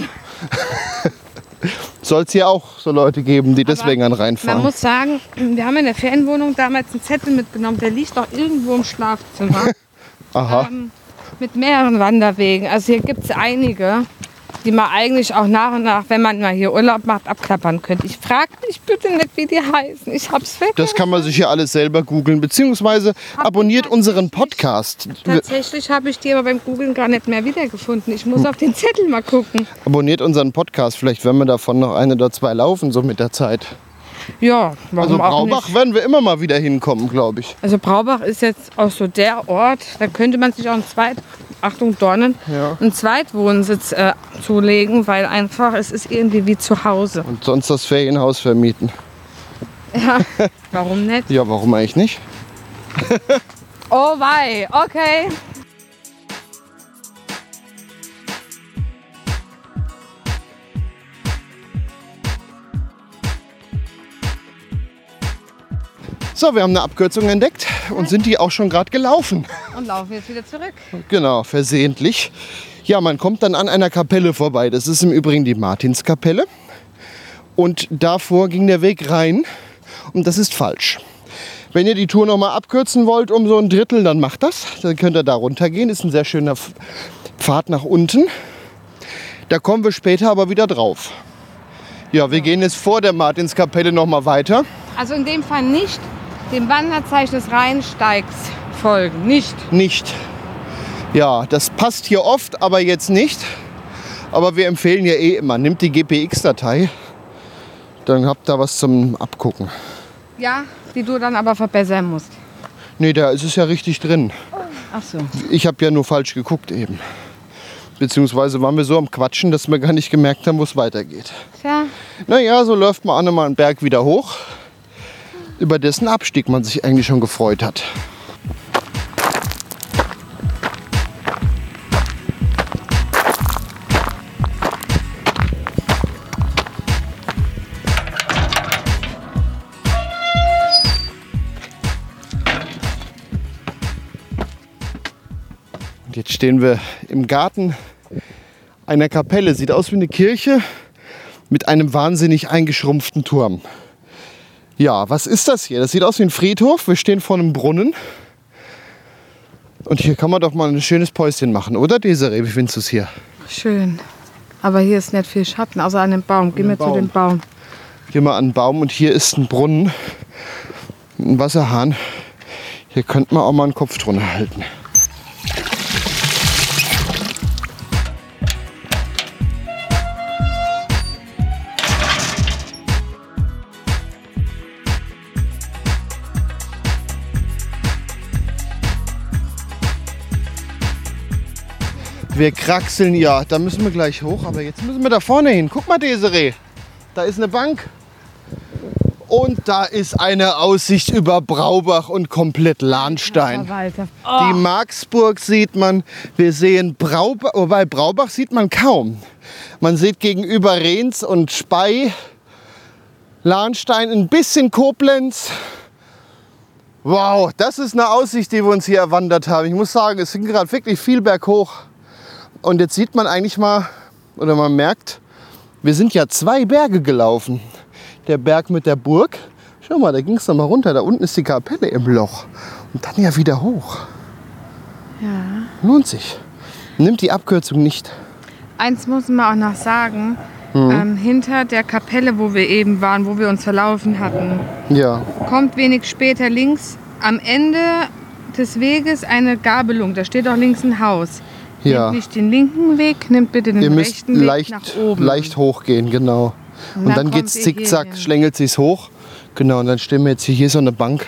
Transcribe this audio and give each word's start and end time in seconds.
Soll 2.01 2.23
es 2.23 2.33
hier 2.33 2.50
auch 2.50 2.79
so 2.79 2.91
Leute 2.91 3.23
geben, 3.23 3.55
die 3.55 3.63
deswegen 3.63 4.03
an 4.03 4.12
Rhein 4.12 4.38
Man 4.43 4.62
muss 4.62 4.81
sagen, 4.81 5.21
wir 5.35 5.65
haben 5.65 5.77
in 5.77 5.85
der 5.85 5.95
Ferienwohnung 5.95 6.53
damals 6.55 6.91
einen 6.91 7.01
Zettel 7.01 7.33
mitgenommen, 7.33 7.77
der 7.77 7.91
liegt 7.91 8.17
doch 8.17 8.27
irgendwo 8.31 8.75
im 8.75 8.83
Schlafzimmer. 8.83 9.71
Aha. 10.33 10.67
ähm, 10.69 10.91
mit 11.39 11.55
mehreren 11.55 12.00
Wanderwegen. 12.00 12.67
Also 12.67 12.93
hier 12.93 13.01
gibt 13.01 13.23
es 13.23 13.31
einige, 13.31 14.05
die 14.65 14.72
man 14.72 14.89
eigentlich 14.91 15.34
auch 15.34 15.48
nach 15.48 15.74
und 15.74 15.84
nach, 15.84 16.05
wenn 16.10 16.22
man 16.22 16.39
mal 16.39 16.53
hier 16.53 16.74
Urlaub 16.74 17.05
macht, 17.05 17.27
abklappern 17.27 17.82
könnte. 17.82 18.05
Ich 18.05 18.17
frage 18.17 18.51
mich 18.67 18.82
bitte 18.82 19.12
nicht, 19.12 19.29
wie 19.36 19.46
die 19.46 19.60
heißen. 19.60 20.13
Ich 20.13 20.32
hab's 20.32 20.58
vergessen. 20.58 20.75
Das 20.77 20.96
kann 20.96 21.10
man 21.10 21.24
sich 21.24 21.36
hier 21.36 21.50
alles 21.50 21.72
selber 21.72 22.03
googeln, 22.03 22.41
beziehungsweise 22.41 23.13
abonniert 23.38 23.88
unseren 23.88 24.29
Podcast. 24.29 25.10
Tatsächlich 25.24 25.89
habe 25.89 26.10
ich 26.10 26.20
die 26.20 26.34
aber 26.34 26.43
beim 26.43 26.60
Googlen 26.63 26.93
gar 26.93 27.08
nicht 27.08 27.27
mehr 27.27 27.46
wiedergefunden. 27.46 28.13
Ich 28.13 28.25
muss 28.25 28.46
auf 28.46 28.58
den 28.58 28.74
Zettel 28.74 29.08
mal 29.08 29.24
gucken. 29.24 29.67
Abonniert 29.86 30.22
unseren 30.22 30.51
Podcast, 30.51 30.98
vielleicht 30.98 31.25
werden 31.25 31.38
wir 31.38 31.46
davon 31.46 31.79
noch 31.79 31.96
eine 31.96 32.13
oder 32.13 32.32
zwei 32.32 32.53
laufen, 32.53 32.91
so 32.91 33.01
mit 33.01 33.20
der 33.20 33.32
Zeit. 33.32 33.75
Ja, 34.39 34.73
warum 34.91 34.99
Also 35.11 35.15
auch 35.23 35.29
Braubach 35.29 35.67
nicht. 35.67 35.75
werden 35.75 35.93
wir 35.93 36.03
immer 36.03 36.21
mal 36.21 36.39
wieder 36.41 36.57
hinkommen, 36.57 37.09
glaube 37.09 37.41
ich. 37.41 37.55
Also 37.61 37.77
Braubach 37.77 38.21
ist 38.21 38.41
jetzt 38.41 38.71
auch 38.77 38.91
so 38.91 39.07
der 39.07 39.47
Ort, 39.49 39.79
da 39.99 40.07
könnte 40.07 40.37
man 40.37 40.51
sich 40.53 40.67
auch 40.69 40.73
einen 40.73 40.87
Zweit, 40.87 41.17
Achtung 41.61 41.97
Dornen, 41.97 42.35
Ja. 42.47 42.77
einen 42.79 42.91
Zweitwohnsitz 42.93 43.91
äh, 43.93 44.13
zulegen, 44.45 45.07
weil 45.07 45.25
einfach 45.25 45.73
es 45.73 45.91
ist 45.91 46.11
irgendwie 46.11 46.45
wie 46.45 46.57
zu 46.57 46.83
Hause. 46.83 47.23
Und 47.27 47.43
sonst 47.43 47.69
das 47.69 47.85
Ferienhaus 47.85 48.39
vermieten. 48.39 48.91
Ja, 49.93 50.17
warum 50.71 51.05
nicht? 51.05 51.29
Ja, 51.29 51.47
warum 51.47 51.73
eigentlich 51.73 51.95
nicht? 51.95 52.19
Oh 53.89 54.15
wei, 54.19 54.67
okay. 54.71 55.29
So, 66.35 66.55
wir 66.55 66.63
haben 66.63 66.71
eine 66.71 66.81
Abkürzung 66.81 67.29
entdeckt 67.29 67.67
und 67.95 68.09
sind 68.09 68.25
die 68.25 68.39
auch 68.39 68.49
schon 68.49 68.67
gerade 68.67 68.89
gelaufen. 68.89 69.45
Und 69.77 69.85
laufen 69.85 70.13
jetzt 70.13 70.29
wieder 70.29 70.43
zurück. 70.43 70.73
Genau, 71.07 71.43
versehentlich. 71.43 72.31
Ja, 72.85 73.01
man 73.01 73.19
kommt 73.19 73.43
dann 73.43 73.53
an 73.53 73.69
einer 73.69 73.91
Kapelle 73.91 74.33
vorbei. 74.33 74.71
Das 74.71 74.87
ist 74.87 75.03
im 75.03 75.11
Übrigen 75.11 75.45
die 75.45 75.53
Martinskapelle. 75.53 76.45
Und 77.55 77.87
davor 77.91 78.49
ging 78.49 78.65
der 78.65 78.81
Weg 78.81 79.11
rein. 79.11 79.43
Und 80.13 80.25
das 80.25 80.39
ist 80.39 80.55
falsch. 80.55 80.99
Wenn 81.71 81.85
ihr 81.85 81.93
die 81.93 82.07
Tour 82.07 82.25
noch 82.25 82.37
mal 82.37 82.55
abkürzen 82.55 83.05
wollt 83.05 83.29
um 83.29 83.47
so 83.47 83.59
ein 83.59 83.69
Drittel, 83.69 84.03
dann 84.03 84.19
macht 84.19 84.41
das. 84.41 84.65
Dann 84.81 84.95
könnt 84.95 85.15
ihr 85.15 85.23
da 85.23 85.35
runtergehen. 85.35 85.89
Ist 85.89 86.03
ein 86.03 86.11
sehr 86.11 86.25
schöner 86.25 86.55
Pfad 87.37 87.69
nach 87.69 87.83
unten. 87.83 88.25
Da 89.49 89.59
kommen 89.59 89.83
wir 89.83 89.91
später 89.91 90.31
aber 90.31 90.49
wieder 90.49 90.65
drauf. 90.65 91.11
Ja, 92.11 92.31
wir 92.31 92.41
gehen 92.41 92.61
jetzt 92.61 92.75
vor 92.75 93.01
der 93.01 93.13
Martinskapelle 93.13 93.91
noch 93.91 94.07
mal 94.07 94.25
weiter. 94.25 94.65
Also 94.97 95.13
in 95.13 95.25
dem 95.25 95.43
Fall 95.43 95.61
nicht 95.61 95.99
dem 96.53 96.69
Wanderzeichen 96.69 97.36
des 97.36 97.51
Rheinsteigs 97.51 98.33
folgen. 98.81 99.25
Nicht. 99.25 99.55
Nicht. 99.72 100.13
Ja, 101.13 101.45
das 101.48 101.69
passt 101.72 102.05
hier 102.05 102.24
oft, 102.24 102.62
aber 102.62 102.79
jetzt 102.79 103.10
nicht. 103.10 103.39
Aber 104.31 104.55
wir 104.55 104.67
empfehlen 104.67 105.05
ja 105.05 105.13
eh 105.13 105.36
immer, 105.36 105.57
nimmt 105.57 105.81
die 105.81 105.91
GPX-Datei, 105.91 106.89
dann 108.05 108.25
habt 108.25 108.50
ihr 108.50 108.57
was 108.57 108.77
zum 108.77 109.15
Abgucken. 109.17 109.69
Ja, 110.38 110.63
die 110.95 111.03
du 111.03 111.19
dann 111.19 111.36
aber 111.36 111.55
verbessern 111.55 112.05
musst. 112.05 112.31
Nee, 113.00 113.13
da 113.13 113.31
ist 113.31 113.43
es 113.43 113.55
ja 113.55 113.63
richtig 113.65 114.00
drin. 114.00 114.31
Ach 114.91 115.01
so. 115.01 115.19
Ich 115.50 115.65
habe 115.65 115.83
ja 115.83 115.91
nur 115.91 116.03
falsch 116.03 116.33
geguckt 116.33 116.72
eben. 116.72 117.00
Beziehungsweise 118.00 118.62
waren 118.62 118.75
wir 118.75 118.83
so 118.86 118.98
am 118.98 119.10
Quatschen, 119.10 119.51
dass 119.51 119.67
wir 119.67 119.79
gar 119.79 119.93
nicht 119.93 120.10
gemerkt 120.10 120.45
haben, 120.48 120.57
wo 120.57 120.63
es 120.63 120.75
weitergeht. 120.75 121.31
Tja, 121.62 121.83
Naja, 122.27 122.65
so 122.65 122.75
läuft 122.75 123.05
man 123.05 123.27
einmal 123.27 123.45
einen 123.45 123.55
Berg 123.55 123.83
wieder 123.83 124.03
hoch, 124.03 124.36
über 125.63 125.79
dessen 125.79 126.10
Abstieg 126.10 126.50
man 126.50 126.65
sich 126.65 126.84
eigentlich 126.84 127.05
schon 127.08 127.22
gefreut 127.22 127.63
hat. 127.63 127.86
Und 146.05 146.17
jetzt 146.17 146.34
stehen 146.34 146.62
wir 146.62 146.77
im 147.08 147.25
Garten 147.27 147.74
einer 148.86 149.08
Kapelle. 149.08 149.55
Sieht 149.55 149.72
aus 149.72 149.93
wie 149.93 149.96
eine 149.96 150.10
Kirche 150.10 150.60
mit 151.50 151.70
einem 151.70 151.93
wahnsinnig 151.93 152.50
eingeschrumpften 152.50 153.24
Turm. 153.24 153.62
Ja, 154.77 155.09
was 155.09 155.27
ist 155.27 155.47
das 155.47 155.63
hier? 155.63 155.79
Das 155.79 155.91
sieht 155.91 156.03
aus 156.03 156.19
wie 156.19 156.23
ein 156.23 156.29
Friedhof. 156.29 156.87
Wir 156.87 156.95
stehen 156.95 157.21
vor 157.21 157.37
einem 157.37 157.53
Brunnen. 157.53 157.93
Und 159.85 159.99
hier 159.99 160.15
kann 160.15 160.31
man 160.31 160.41
doch 160.41 160.53
mal 160.53 160.69
ein 160.69 160.81
schönes 160.81 161.11
Päuschen 161.11 161.51
machen, 161.51 161.75
oder 161.75 161.99
Desiree? 161.99 162.43
Wie 162.43 162.49
findest 162.49 162.77
du 162.77 162.79
es 162.79 162.87
hier? 162.87 163.07
schön. 163.49 163.99
Aber 164.61 164.79
hier 164.79 164.97
ist 164.97 165.11
nicht 165.11 165.27
viel 165.27 165.43
Schatten, 165.43 165.81
außer 165.81 165.99
an 165.99 166.11
dem 166.11 166.23
Baum. 166.23 166.55
Geh 166.55 166.63
dem 166.63 166.77
zu 166.79 166.93
dem 166.93 167.09
Baum. 167.09 167.41
Hier 168.11 168.21
mal 168.21 168.37
an 168.37 168.47
den 168.47 168.53
Baum 168.53 168.79
und 168.79 168.91
hier 168.91 169.11
ist 169.11 169.37
ein 169.37 169.47
Brunnen, 169.47 169.91
ein 171.19 171.37
Wasserhahn. 171.37 171.95
Hier 172.87 173.03
könnte 173.03 173.33
man 173.33 173.43
auch 173.43 173.51
mal 173.51 173.63
einen 173.63 173.73
Kopf 173.73 173.97
drunter 173.97 174.33
halten. 174.33 174.63
Wir 192.36 192.52
kraxeln, 192.52 193.13
ja, 193.13 193.46
da 193.46 193.60
müssen 193.60 193.84
wir 193.84 193.91
gleich 193.91 194.24
hoch, 194.24 194.43
aber 194.46 194.62
jetzt 194.62 194.82
müssen 194.82 195.04
wir 195.04 195.10
da 195.12 195.19
vorne 195.19 195.52
hin. 195.52 195.69
Guck 195.72 195.88
mal, 195.88 196.00
Desiree, 196.00 196.54
da 197.13 197.24
ist 197.24 197.38
eine 197.38 197.48
Bank. 197.48 197.88
Und 199.28 199.67
da 199.67 199.84
ist 199.84 200.19
eine 200.19 200.58
Aussicht 200.58 201.10
über 201.10 201.41
Braubach 201.41 202.10
und 202.10 202.30
komplett 202.30 202.82
Lahnstein. 202.82 203.69
Walter. 203.69 204.08
Die 204.26 204.54
Marksburg 204.54 205.39
sieht 205.39 205.76
man, 205.76 206.04
wir 206.36 206.54
sehen 206.54 206.96
Braubach, 206.96 207.52
wobei 207.54 207.86
Braubach 207.86 208.30
sieht 208.30 208.52
man 208.52 208.69
kaum. 208.69 209.22
Man 209.80 209.98
sieht 209.98 210.19
gegenüber 210.19 210.74
Rehns 210.76 211.24
und 211.24 211.52
Spey, 211.52 212.12
Lahnstein, 213.43 214.12
ein 214.12 214.28
bisschen 214.28 214.72
Koblenz. 214.72 215.52
Wow, 217.04 217.52
das 217.58 217.78
ist 217.78 217.93
eine 217.93 218.10
Aussicht, 218.10 218.52
die 218.52 218.63
wir 218.63 218.72
uns 218.72 218.86
hier 218.86 219.00
erwandert 219.00 219.48
haben. 219.48 219.67
Ich 219.67 219.74
muss 219.74 219.91
sagen, 219.91 220.19
es 220.19 220.32
ging 220.32 220.46
gerade 220.46 220.72
wirklich 220.72 221.00
viel 221.00 221.22
berghoch. 221.22 221.84
Und 222.63 222.80
jetzt 222.80 222.95
sieht 222.95 223.13
man 223.13 223.28
eigentlich 223.28 223.58
mal, 223.58 223.89
oder 224.38 224.56
man 224.56 224.76
merkt, 224.76 225.19
wir 225.84 225.93
sind 225.93 226.13
ja 226.13 226.28
zwei 226.28 226.63
Berge 226.63 227.02
gelaufen. 227.02 227.60
Der 228.28 228.38
Berg 228.38 228.69
mit 228.69 228.86
der 228.86 228.95
Burg, 228.95 229.38
schau 229.82 229.99
mal, 229.99 230.13
da 230.13 230.21
ging 230.21 230.38
es 230.38 230.47
mal 230.47 230.63
runter. 230.63 230.93
Da 230.93 231.02
unten 231.02 231.26
ist 231.26 231.36
die 231.36 231.43
Kapelle 231.43 231.88
im 231.89 232.06
Loch. 232.08 232.45
Und 232.93 233.06
dann 233.06 233.21
ja 233.21 233.36
wieder 233.36 233.62
hoch. 233.62 233.97
Ja. 235.21 235.88
Lohnt 235.88 236.08
sich. 236.08 236.39
Nimmt 236.97 237.21
die 237.21 237.32
Abkürzung 237.32 237.84
nicht. 237.84 238.12
Eins 238.78 239.08
muss 239.08 239.28
man 239.28 239.62
auch 239.62 239.69
noch 239.69 239.76
sagen. 239.76 240.38
Mhm. 240.73 240.91
Ähm, 240.91 241.17
hinter 241.17 241.65
der 241.65 241.84
Kapelle, 241.84 242.39
wo 242.39 242.54
wir 242.54 242.67
eben 242.67 243.02
waren, 243.02 243.26
wo 243.26 243.38
wir 243.38 243.49
uns 243.49 243.63
verlaufen 243.63 244.19
hatten, 244.19 244.60
Ja, 244.89 245.21
kommt 245.47 245.76
wenig 245.76 246.10
später 246.10 246.49
links 246.49 246.97
am 247.21 247.39
Ende 247.39 247.78
des 248.58 248.80
Weges 248.80 249.23
eine 249.23 249.58
Gabelung. 249.58 250.13
Da 250.13 250.23
steht 250.23 250.47
auch 250.47 250.56
links 250.56 250.84
ein 250.84 250.99
Haus. 250.99 251.41
Ja. 251.84 252.06
Nehmt 252.06 252.15
nicht 252.15 252.36
den 252.36 252.50
linken 252.50 252.98
Weg, 252.98 253.30
nehmt 253.30 253.52
bitte 253.52 253.74
den 253.74 253.82
Ihr 253.82 253.89
müsst 253.89 254.13
rechten 254.13 254.39
Weg 254.39 254.46
leicht, 254.46 254.69
nach 254.72 254.96
oben. 254.98 255.24
leicht 255.24 255.58
hochgehen, 255.58 256.10
genau. 256.10 256.54
Und, 256.96 257.06
dann 257.06 257.15
dann 257.15 257.32
kommt 257.32 257.36
geht's 257.36 257.54
zickzack, 257.54 258.17
schlängelt 258.17 258.56
sich's 258.56 258.78
hoch. 258.78 259.10
Genau, 259.56 259.80
und 259.80 259.86
dann 259.86 260.00
stehen 260.00 260.24
wir 260.24 260.32
jetzt 260.32 260.43
hier, 260.43 260.56
hier 260.56 260.69
so 260.69 260.80
eine 260.80 260.91
Bank. 260.91 261.26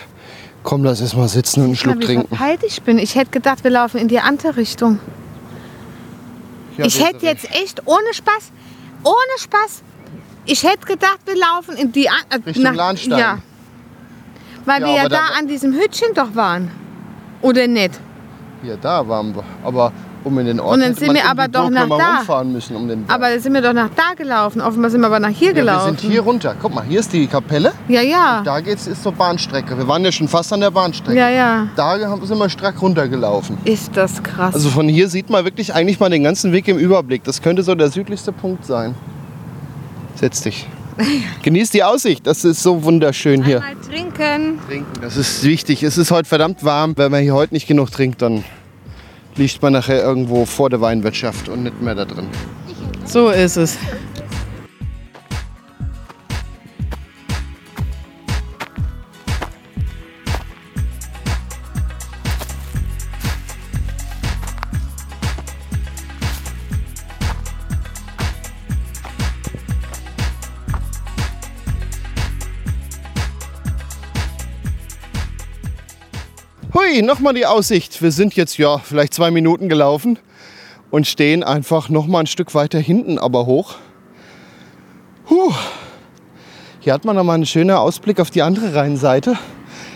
Komm, 0.62 0.82
lass 0.82 1.00
erst 1.00 1.16
mal 1.16 1.28
sitzen 1.28 1.60
und 1.60 1.64
einen 1.66 1.72
mal, 1.72 1.76
Schluck 1.78 2.00
wie 2.00 2.04
trinken. 2.04 2.28
verpeilt 2.28 2.60
ich 2.66 2.82
bin. 2.82 2.98
Ich 2.98 3.14
hätte 3.14 3.30
gedacht, 3.30 3.62
wir 3.62 3.70
laufen 3.70 3.98
in 3.98 4.08
die 4.08 4.18
andere 4.18 4.56
Richtung. 4.56 4.98
Ja, 6.76 6.84
ich 6.84 7.02
hätte 7.02 7.24
jetzt 7.24 7.48
echt 7.54 7.82
ohne 7.86 8.12
Spaß, 8.12 8.50
ohne 9.04 9.38
Spaß, 9.38 9.82
ich 10.44 10.62
hätte 10.62 10.86
gedacht, 10.86 11.20
wir 11.24 11.36
laufen 11.36 11.76
in 11.76 11.92
die 11.92 12.06
äh, 12.06 12.10
Richtung 12.46 12.74
Lahnstein. 12.74 13.18
Ja. 13.18 13.38
Weil 14.64 14.80
Ja, 14.82 14.86
wir 14.88 14.94
ja 14.94 15.08
da 15.08 15.20
an 15.38 15.48
diesem 15.48 15.72
Hütchen 15.72 16.08
doch 16.14 16.34
waren. 16.34 16.70
Oder 17.42 17.66
nicht? 17.66 17.98
Hier, 18.62 18.76
da 18.76 19.06
waren 19.06 19.34
wir. 19.34 19.44
Aber 19.64 19.92
um 20.26 20.38
in 20.40 20.46
den 20.46 20.60
Ort 20.60 20.74
Und 20.74 20.80
dann 20.80 20.94
sind 20.94 21.14
wir 21.14 21.24
aber 21.24 21.46
doch 21.48 21.70
nach 21.70 21.88
da. 22.26 22.44
müssen 22.44 22.74
um. 22.76 23.04
Aber 23.08 23.30
da 23.30 23.38
sind 23.38 23.54
wir 23.54 23.62
doch 23.62 23.72
nach 23.72 23.90
da 23.94 24.14
gelaufen. 24.14 24.60
Offenbar 24.60 24.90
sind 24.90 25.00
wir 25.00 25.06
aber 25.06 25.20
nach 25.20 25.28
hier 25.30 25.50
ja, 25.50 25.54
wir 25.54 25.62
gelaufen. 25.62 25.96
sind 25.96 26.10
hier 26.10 26.20
runter. 26.20 26.54
Guck 26.60 26.74
mal, 26.74 26.84
hier 26.84 27.00
ist 27.00 27.12
die 27.12 27.26
Kapelle. 27.28 27.72
Ja, 27.88 28.02
ja. 28.02 28.42
Da 28.44 28.60
geht's 28.60 28.86
ist 28.88 29.02
so 29.04 29.12
Bahnstrecke. 29.12 29.78
Wir 29.78 29.86
waren 29.86 30.04
ja 30.04 30.10
schon 30.10 30.26
fast 30.28 30.52
an 30.52 30.60
der 30.60 30.72
Bahnstrecke. 30.72 31.16
Ja, 31.18 31.30
ja. 31.30 31.68
Da 31.76 31.98
haben- 32.08 32.26
sind 32.26 32.38
wir 32.38 32.48
strack 32.50 32.82
runtergelaufen. 32.82 33.56
Ist 33.64 33.96
das 33.96 34.22
krass. 34.22 34.54
Also 34.54 34.68
von 34.68 34.88
hier 34.88 35.08
sieht 35.08 35.30
man 35.30 35.44
wirklich 35.44 35.72
eigentlich 35.72 36.00
mal 36.00 36.10
den 36.10 36.24
ganzen 36.24 36.52
Weg 36.52 36.66
im 36.68 36.76
Überblick. 36.76 37.22
Das 37.24 37.40
könnte 37.40 37.62
so 37.62 37.74
der 37.76 37.88
südlichste 37.88 38.32
Punkt 38.32 38.66
sein. 38.66 38.94
Setz 40.16 40.42
dich. 40.42 40.66
Genieß 41.42 41.70
die 41.70 41.84
Aussicht. 41.84 42.26
Das 42.26 42.44
ist 42.44 42.62
so 42.62 42.82
wunderschön 42.82 43.44
hier. 43.44 43.62
Einmal 43.62 43.84
trinken. 43.86 44.58
Trinken, 44.66 45.00
das 45.02 45.16
ist 45.16 45.44
wichtig. 45.44 45.82
Es 45.82 45.98
ist 45.98 46.10
heute 46.10 46.28
verdammt 46.28 46.64
warm. 46.64 46.94
Wenn 46.96 47.12
man 47.12 47.22
hier 47.22 47.34
heute 47.34 47.54
nicht 47.54 47.66
genug 47.68 47.90
trinkt, 47.90 48.22
dann 48.22 48.42
liegt 49.36 49.62
man 49.62 49.72
nachher 49.72 50.02
irgendwo 50.02 50.44
vor 50.44 50.70
der 50.70 50.80
Weinwirtschaft 50.80 51.48
und 51.48 51.62
nicht 51.64 51.80
mehr 51.80 51.94
da 51.94 52.04
drin. 52.04 52.28
So 53.04 53.28
ist 53.28 53.56
es. 53.56 53.78
Nochmal 77.02 77.34
die 77.34 77.46
Aussicht. 77.46 78.00
Wir 78.02 78.12
sind 78.12 78.34
jetzt 78.34 78.58
ja 78.58 78.78
vielleicht 78.78 79.14
zwei 79.14 79.30
Minuten 79.30 79.68
gelaufen 79.68 80.18
und 80.90 81.06
stehen 81.06 81.42
einfach 81.42 81.88
noch 81.88 82.06
mal 82.06 82.20
ein 82.20 82.26
Stück 82.26 82.54
weiter 82.54 82.78
hinten, 82.78 83.18
aber 83.18 83.46
hoch. 83.46 83.76
Puh. 85.26 85.52
Hier 86.80 86.92
hat 86.92 87.04
man 87.04 87.16
noch 87.16 87.24
mal 87.24 87.34
einen 87.34 87.46
schönen 87.46 87.72
Ausblick 87.76 88.20
auf 88.20 88.30
die 88.30 88.42
andere 88.42 88.74
Rheinseite. 88.74 89.36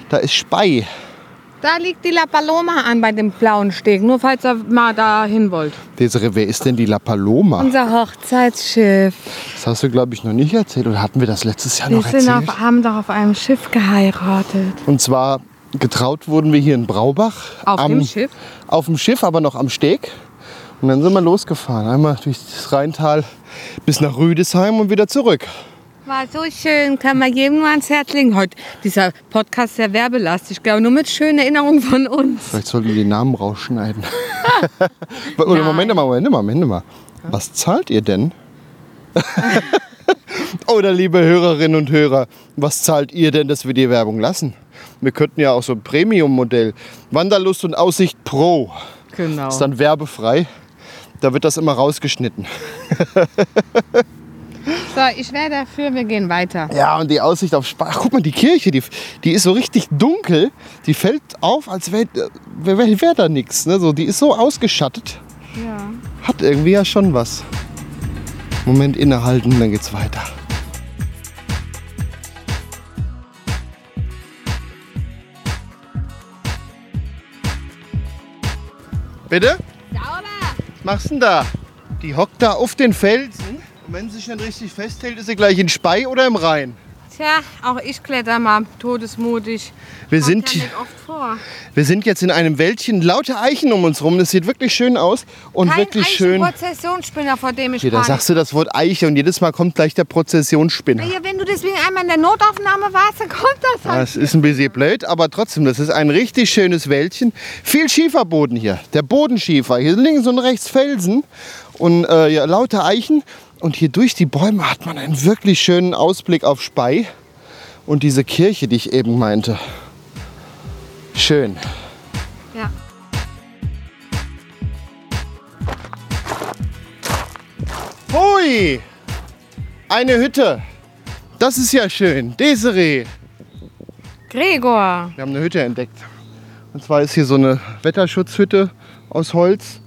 Da 0.08 0.16
ist 0.16 0.32
Spey. 0.34 0.84
Da 1.62 1.76
liegt 1.76 2.04
die 2.06 2.10
La 2.10 2.24
Paloma 2.24 2.82
an 2.86 3.00
bei 3.02 3.12
dem 3.12 3.30
blauen 3.30 3.70
Steg. 3.70 4.02
Nur 4.02 4.18
falls 4.18 4.44
ihr 4.44 4.54
mal 4.54 4.94
da 4.94 5.26
hin 5.26 5.50
wollt. 5.50 5.74
Desiree, 5.98 6.30
wer 6.32 6.46
ist 6.46 6.64
denn 6.64 6.74
die 6.74 6.86
La 6.86 6.98
Paloma? 6.98 7.60
Unser 7.60 7.92
Hochzeitsschiff. 7.92 9.14
Das 9.54 9.66
hast 9.66 9.82
du, 9.82 9.90
glaube 9.90 10.14
ich, 10.14 10.24
noch 10.24 10.32
nicht 10.32 10.54
erzählt. 10.54 10.86
Oder 10.86 11.02
hatten 11.02 11.20
wir 11.20 11.26
das 11.26 11.44
letztes 11.44 11.78
Jahr 11.78 11.90
Wir 11.90 11.98
noch 11.98 12.06
erzählt? 12.06 12.48
auf, 12.48 12.58
haben 12.60 12.82
doch 12.82 12.94
auf 12.96 13.10
einem 13.10 13.34
Schiff 13.34 13.70
geheiratet. 13.70 14.72
Und 14.86 15.02
zwar 15.02 15.42
getraut 15.78 16.28
wurden 16.28 16.52
wir 16.52 16.61
hier 16.61 16.74
in 16.74 16.87
Braubach. 16.87 17.37
Auf 17.64 17.80
am, 17.80 17.92
dem 17.92 18.04
Schiff? 18.04 18.30
Auf 18.66 18.87
dem 18.87 18.98
Schiff, 18.98 19.24
aber 19.24 19.40
noch 19.40 19.54
am 19.54 19.68
Steg. 19.68 20.11
Und 20.80 20.88
dann 20.88 21.02
sind 21.02 21.12
wir 21.12 21.20
losgefahren. 21.20 21.88
Einmal 21.88 22.16
durch 22.22 22.38
das 22.38 22.72
Rheintal 22.72 23.24
bis 23.85 24.00
nach 24.00 24.16
Rüdesheim 24.16 24.80
und 24.80 24.90
wieder 24.90 25.06
zurück. 25.06 25.46
War 26.06 26.24
so 26.26 26.40
schön, 26.50 26.98
kann 26.98 27.18
man 27.18 27.33
jedem 27.33 27.59
nur 27.59 27.68
ans 27.68 27.90
Herz 27.90 28.12
legen. 28.14 28.35
Heute 28.35 28.56
dieser 28.83 29.12
Podcast 29.28 29.76
sehr 29.76 29.92
werbelastig, 29.92 30.62
glaube 30.62 30.80
nur 30.80 30.90
mit 30.90 31.09
schönen 31.09 31.38
Erinnerungen 31.38 31.80
von 31.80 32.06
uns. 32.06 32.48
Vielleicht 32.48 32.66
sollten 32.66 32.88
wir 32.88 32.94
die 32.94 33.04
Namen 33.04 33.35
rausschneiden. 33.35 34.02
Oder. 35.38 35.62
Moment 35.62 35.94
mal, 35.94 36.04
Moment 36.04 36.30
mal, 36.30 36.42
Moment 36.42 36.66
mal. 36.66 36.83
Was 37.30 37.52
zahlt 37.52 37.90
ihr 37.90 38.00
denn? 38.00 38.33
Oder 40.66 40.92
liebe 40.92 41.20
Hörerinnen 41.20 41.76
und 41.76 41.90
Hörer, 41.90 42.26
was 42.56 42.83
zahlt 42.83 43.12
ihr 43.12 43.30
denn, 43.30 43.48
dass 43.48 43.66
wir 43.66 43.74
die 43.74 43.90
Werbung 43.90 44.18
lassen? 44.18 44.54
Wir 45.00 45.12
könnten 45.12 45.40
ja 45.40 45.52
auch 45.52 45.62
so 45.62 45.72
ein 45.72 45.82
Premium-Modell. 45.82 46.74
Wanderlust 47.10 47.64
und 47.64 47.74
Aussicht 47.74 48.22
Pro. 48.24 48.70
Genau. 49.16 49.48
Ist 49.48 49.58
dann 49.58 49.78
werbefrei. 49.78 50.46
Da 51.20 51.32
wird 51.32 51.44
das 51.44 51.56
immer 51.56 51.72
rausgeschnitten. 51.72 52.46
So, 54.94 55.00
ich 55.16 55.32
wäre 55.32 55.50
dafür, 55.50 55.94
wir 55.94 56.04
gehen 56.04 56.28
weiter. 56.28 56.68
Ja, 56.74 56.98
und 56.98 57.10
die 57.10 57.20
Aussicht 57.20 57.54
auf 57.54 57.66
Spa. 57.66 57.88
Ach, 57.90 57.98
guck 58.00 58.12
mal, 58.12 58.22
die 58.22 58.32
Kirche, 58.32 58.70
die, 58.70 58.82
die 59.24 59.32
ist 59.32 59.44
so 59.44 59.52
richtig 59.52 59.88
dunkel. 59.90 60.50
Die 60.86 60.94
fällt 60.94 61.22
auf, 61.40 61.68
als 61.68 61.92
wäre 61.92 62.06
wär, 62.58 62.76
wär, 62.76 63.00
wär 63.00 63.14
da 63.14 63.28
nichts. 63.28 63.66
Ne? 63.66 63.80
So, 63.80 63.92
die 63.92 64.04
ist 64.04 64.18
so 64.18 64.34
ausgeschattet. 64.34 65.18
Ja. 65.64 65.90
Hat 66.22 66.42
irgendwie 66.42 66.72
ja 66.72 66.84
schon 66.84 67.14
was. 67.14 67.42
Moment 68.66 68.96
innehalten, 68.96 69.58
dann 69.58 69.70
geht's 69.70 69.92
weiter. 69.92 70.22
Bitte? 79.30 79.56
Sauber! 79.92 80.24
Was 80.78 80.84
machst 80.84 81.04
du 81.06 81.08
denn 81.10 81.20
da? 81.20 81.46
Die 82.02 82.16
hockt 82.16 82.42
da 82.42 82.50
auf 82.50 82.74
den 82.74 82.92
Felsen. 82.92 83.62
Und 83.86 83.94
wenn 83.94 84.10
sie 84.10 84.16
sich 84.16 84.26
dann 84.26 84.40
richtig 84.40 84.72
festhält, 84.72 85.18
ist 85.18 85.26
sie 85.26 85.36
gleich 85.36 85.56
in 85.56 85.68
Spey 85.68 86.04
oder 86.06 86.26
im 86.26 86.34
Rhein. 86.34 86.76
Tja, 87.20 87.40
auch 87.62 87.78
ich 87.85 88.02
kletter 88.02 88.38
mal 88.38 88.62
todesmutig. 88.78 89.74
Wir 90.09 90.20
Kommt 90.20 90.48
sind, 90.48 90.54
ja 90.54 90.62
oft 90.80 91.00
vor. 91.04 91.37
wir 91.74 91.85
sind 91.85 92.06
jetzt 92.06 92.22
in 92.22 92.30
einem 92.30 92.56
Wäldchen, 92.56 93.02
lauter 93.02 93.42
Eichen 93.42 93.74
um 93.74 93.85
uns 93.85 94.02
rum. 94.02 94.16
Das 94.16 94.30
sieht 94.30 94.46
wirklich 94.46 94.72
schön 94.72 94.96
aus 94.96 95.26
und 95.52 95.68
Kein 95.68 95.80
wirklich 95.80 96.06
schön. 96.09 96.40
Prozessionsspinner, 96.40 97.37
vor 97.37 97.52
dem 97.52 97.74
ich 97.74 97.83
Hier, 97.83 97.90
da 97.90 98.04
sagst 98.04 98.30
du 98.30 98.35
das 98.35 98.54
Wort 98.54 98.74
Eiche 98.74 99.06
und 99.06 99.16
jedes 99.16 99.42
Mal 99.42 99.52
kommt 99.52 99.74
gleich 99.74 99.92
der 99.92 100.04
Prozessionsspinner. 100.04 101.04
Ja, 101.04 101.22
wenn 101.22 101.37
du 101.37 101.44
deswegen 101.44 101.74
einmal 101.87 102.04
in 102.04 102.09
der 102.09 102.16
Notaufnahme 102.16 102.90
warst, 102.90 103.20
dann 103.20 103.28
kommt 103.28 103.59
das 103.61 103.85
halt. 103.85 104.00
Das 104.00 104.16
ist 104.16 104.33
ein 104.33 104.40
bisschen 104.40 104.72
blöd, 104.72 105.04
aber 105.04 105.28
trotzdem, 105.28 105.66
das 105.66 105.78
ist 105.78 105.90
ein 105.90 106.09
richtig 106.09 106.48
schönes 106.48 106.88
Wäldchen. 106.88 107.35
Viel 107.62 107.90
Schieferboden 107.90 108.56
hier, 108.56 108.80
der 108.94 109.02
Bodenschiefer. 109.02 109.76
Hier 109.76 109.94
links 109.94 110.26
und 110.26 110.38
rechts 110.38 110.70
Felsen 110.70 111.24
und 111.74 112.06
äh, 112.06 112.28
ja, 112.28 112.46
lauter 112.46 112.87
Eichen. 112.87 113.22
Und 113.61 113.77
hier 113.77 113.90
durch 113.90 114.14
die 114.14 114.27
Bäume 114.27 114.70
hat 114.70 114.87
man 114.87 114.96
einen 114.96 115.23
wirklich 115.23 115.61
schönen 115.61 115.92
Ausblick 115.92 116.44
auf 116.44 116.62
Spey 116.62 117.07
und 117.87 118.03
diese 118.03 118.25
Kirche, 118.25 118.68
die 118.68 118.77
ich 118.77 118.92
eben 118.92 119.18
meinte. 119.18 119.59
Schön. 121.14 121.57
Ja. 122.55 122.70
Hui! 128.12 128.81
Eine 129.88 130.16
Hütte. 130.16 130.62
Das 131.38 131.59
ist 131.59 131.73
ja 131.73 131.90
schön. 131.90 132.37
Desiree. 132.38 133.05
Gregor, 134.31 135.12
Wir 135.16 135.23
haben 135.23 135.31
eine 135.31 135.40
Hütte 135.40 135.61
entdeckt. 135.62 135.96
Und 136.73 136.83
zwar 136.83 137.03
ist 137.03 137.12
hier 137.12 137.25
so 137.25 137.35
eine 137.35 137.61
Wetterschutzhütte 137.83 138.70
aus 139.11 139.35
Holz 139.35 139.81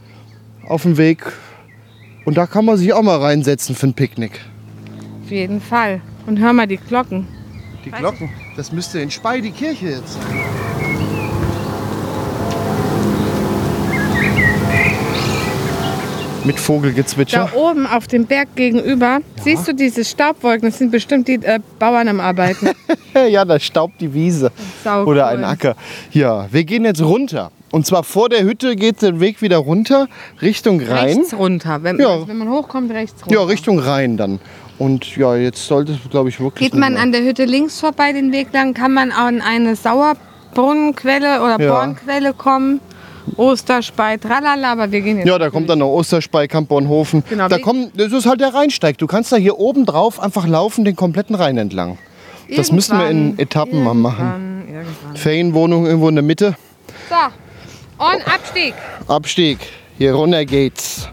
auf 0.68 0.84
dem 0.84 0.98
Weg. 0.98 1.24
Und 2.26 2.38
da 2.38 2.46
kann 2.48 2.66
man 2.66 2.78
sich 2.78 2.94
auch 2.94 3.02
mal 3.02 3.18
reinsetzen 3.20 3.76
für 3.76 3.88
ein 3.88 3.94
Picknick. 3.94 4.40
auf 5.24 5.32
jeden 5.32 5.62
Fall. 5.62 6.02
Und 6.26 6.40
hör 6.40 6.54
mal 6.54 6.68
die 6.68 6.78
Glocken. 6.78 7.28
Die 7.86 7.92
Weiß 7.92 8.00
Glocken, 8.00 8.30
das 8.56 8.72
müsste 8.72 9.00
in 9.00 9.12
Spey 9.12 9.42
die 9.42 9.52
Kirche 9.52 9.88
jetzt 9.88 10.14
sein. 10.14 10.22
Mit 16.46 16.60
Vogelgezwitscher. 16.60 17.50
Da 17.54 17.58
oben 17.58 17.88
auf 17.88 18.08
dem 18.08 18.26
Berg 18.26 18.56
gegenüber, 18.56 19.20
siehst 19.42 19.66
du 19.66 19.74
diese 19.74 20.04
Staubwolken? 20.04 20.70
Das 20.70 20.78
sind 20.78 20.92
bestimmt 20.92 21.30
die 21.30 21.36
äh, 21.36 21.60
Bauern 21.80 22.08
am 22.08 22.20
Arbeiten. 22.20 22.70
Ja, 23.30 23.46
da 23.46 23.60
staubt 23.60 24.02
die 24.02 24.12
Wiese. 24.12 24.52
Oder 24.84 25.04
cool. 25.06 25.20
ein 25.20 25.44
Acker. 25.44 25.76
Ja, 26.12 26.48
wir 26.52 26.64
gehen 26.64 26.84
jetzt 26.84 27.00
runter. 27.04 27.52
Und 27.74 27.88
zwar 27.88 28.04
vor 28.04 28.30
der 28.30 28.44
Hütte 28.44 28.76
geht 28.76 29.02
der 29.02 29.20
Weg 29.20 29.42
wieder 29.42 29.58
runter, 29.58 30.08
Richtung 30.44 30.80
Rhein. 30.80 31.18
Rechts 31.18 31.34
runter. 31.34 31.82
Wenn, 31.82 32.00
Ja. 32.00 32.10
also 32.10 32.28
wenn 32.28 32.38
man 32.38 32.48
hochkommt, 32.50 32.92
rechts 32.92 33.24
runter. 33.24 33.34
Ja, 33.34 33.42
Richtung 33.46 33.80
Rhein 33.80 34.16
dann. 34.16 34.40
Und 34.78 35.18
ja, 35.18 35.36
jetzt 35.36 35.66
sollte 35.66 35.94
es, 35.94 35.98
glaube 36.12 36.30
ich, 36.30 36.40
wirklich. 36.40 36.70
Geht 36.72 36.80
man 36.80 36.98
an 36.98 37.12
der 37.12 37.24
Hütte 37.24 37.46
links 37.46 37.80
vorbei 37.80 38.12
den 38.14 38.32
Weg 38.32 38.54
lang, 38.54 38.76
kann 38.76 38.94
man 38.94 39.12
an 39.12 39.42
eine 39.42 39.76
Sauerbrunnenquelle 39.76 41.42
oder 41.42 41.60
Ja. 41.60 41.72
Bornquelle 41.74 42.34
kommen. 42.34 42.80
Osterspei, 43.38 44.18
tralala, 44.18 44.74
aber 44.74 44.92
wir 44.92 45.02
gehen 45.02 45.18
jetzt. 45.18 45.28
Ja, 45.28 45.40
da 45.40 45.50
kommt 45.50 45.68
dann 45.68 45.80
noch 45.80 45.88
Osterspey, 45.94 46.48
Kampbornhofen. 46.48 47.24
Genau, 47.28 47.48
Da 47.48 47.58
kommt, 47.58 48.00
das 48.00 48.12
ist 48.12 48.28
halt 48.28 48.40
der 48.42 48.54
Rheinsteig. 48.54 49.00
Du 49.00 49.08
kannst 49.08 49.32
da 49.32 49.38
hier 49.38 49.58
oben 49.58 49.86
drauf 49.88 50.20
einfach 50.20 50.46
laufen, 50.46 50.86
den 50.86 50.96
kompletten 50.96 51.36
Rhein 51.36 51.58
entlang. 51.58 51.98
Das 52.56 52.72
müssen 52.72 53.00
wir 53.00 53.10
in 53.10 53.18
Irgendwann, 53.18 53.40
Etappen 53.40 53.84
mal 53.84 53.94
machen. 53.96 54.26
Irgendwann, 54.26 54.76
irgendwann. 54.76 55.16
Ferienwohnung 55.16 55.86
irgendwo 55.88 56.10
in 56.10 56.16
der 56.16 56.24
Mitte. 56.24 56.56
So, 57.10 57.16
und 57.98 58.28
Abstieg. 58.28 58.74
Abstieg. 59.08 59.60
Hier 59.98 60.14
runter 60.14 60.46
geht's. 60.46 61.08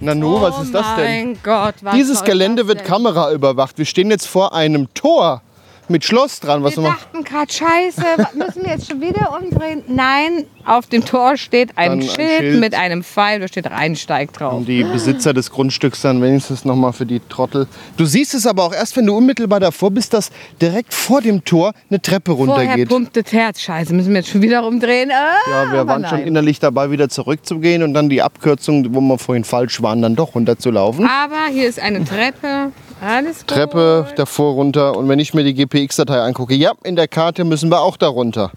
Nanu, 0.00 0.40
was 0.40 0.62
ist 0.62 0.74
das 0.74 0.86
oh 0.94 0.96
denn? 0.96 1.04
Mein 1.04 1.38
Gott, 1.42 1.74
was 1.82 1.94
Dieses 1.94 2.24
Gelände 2.24 2.66
wird 2.66 2.80
denn? 2.80 2.86
kameraüberwacht. 2.86 3.76
Wir 3.76 3.84
stehen 3.84 4.10
jetzt 4.10 4.26
vor 4.26 4.54
einem 4.54 4.92
Tor 4.94 5.42
mit 5.88 6.04
Schloss 6.04 6.40
dran. 6.40 6.62
Was 6.62 6.76
Wir 6.76 6.82
wir 6.84 6.90
dachten 6.90 7.24
gerade, 7.24 7.52
scheiße, 7.52 8.02
müssen 8.34 8.62
wir 8.64 8.72
jetzt 8.72 8.88
schon 8.90 9.00
wieder 9.00 9.36
umdrehen? 9.40 9.82
Nein, 9.88 10.44
auf 10.64 10.86
dem 10.86 11.04
Tor 11.04 11.36
steht 11.36 11.76
ein, 11.76 11.92
ein 11.92 12.02
Schild, 12.02 12.16
Schild. 12.40 12.60
mit 12.60 12.74
einem 12.74 13.02
Pfeil, 13.02 13.40
da 13.40 13.48
steht 13.48 13.70
Rheinsteig 13.70 14.32
drauf. 14.32 14.52
Und 14.54 14.68
die 14.68 14.84
Besitzer 14.84 15.32
des 15.32 15.50
Grundstücks 15.50 16.02
dann 16.02 16.20
wenigstens 16.22 16.64
noch 16.64 16.76
mal 16.76 16.92
für 16.92 17.06
die 17.06 17.20
Trottel. 17.28 17.66
Du 17.96 18.04
siehst 18.04 18.34
es 18.34 18.46
aber 18.46 18.64
auch 18.64 18.72
erst, 18.74 18.96
wenn 18.96 19.06
du 19.06 19.16
unmittelbar 19.16 19.60
davor 19.60 19.90
bist, 19.90 20.12
dass 20.14 20.30
direkt 20.60 20.92
vor 20.94 21.20
dem 21.22 21.44
Tor 21.44 21.72
eine 21.90 22.00
Treppe 22.02 22.34
Vorher 22.36 22.54
runtergeht. 22.56 22.88
pumpt 22.88 23.16
das 23.16 23.32
Herz. 23.32 23.60
Scheiße, 23.60 23.94
müssen 23.94 24.10
wir 24.10 24.18
jetzt 24.20 24.30
schon 24.30 24.42
wieder 24.42 24.66
umdrehen? 24.66 25.10
Ah, 25.12 25.36
Ja, 25.50 25.72
wir 25.72 25.86
waren 25.86 26.06
schon 26.06 26.20
innerlich 26.20 26.60
dabei, 26.60 26.90
wieder 26.90 27.08
zurückzugehen 27.08 27.82
und 27.82 27.94
dann 27.94 28.08
die 28.08 28.22
Abkürzung, 28.22 28.94
wo 28.94 29.00
wir 29.00 29.18
vorhin 29.18 29.44
falsch 29.44 29.80
waren, 29.82 30.02
dann 30.02 30.16
doch 30.16 30.34
runterzulaufen. 30.34 31.06
Aber 31.08 31.46
hier 31.52 31.68
ist 31.68 31.80
eine 31.80 32.04
Treppe. 32.04 32.72
Alles 33.00 33.40
gut. 33.40 33.48
Treppe 33.48 34.08
davor 34.16 34.54
runter 34.54 34.96
und 34.96 35.08
wenn 35.08 35.20
ich 35.20 35.32
mir 35.32 35.44
die 35.44 35.54
GPX-Datei 35.54 36.20
angucke, 36.20 36.54
ja, 36.54 36.72
in 36.82 36.96
der 36.96 37.06
Karte 37.06 37.44
müssen 37.44 37.70
wir 37.70 37.80
auch 37.80 37.96
da 37.96 38.08
runter. 38.08 38.50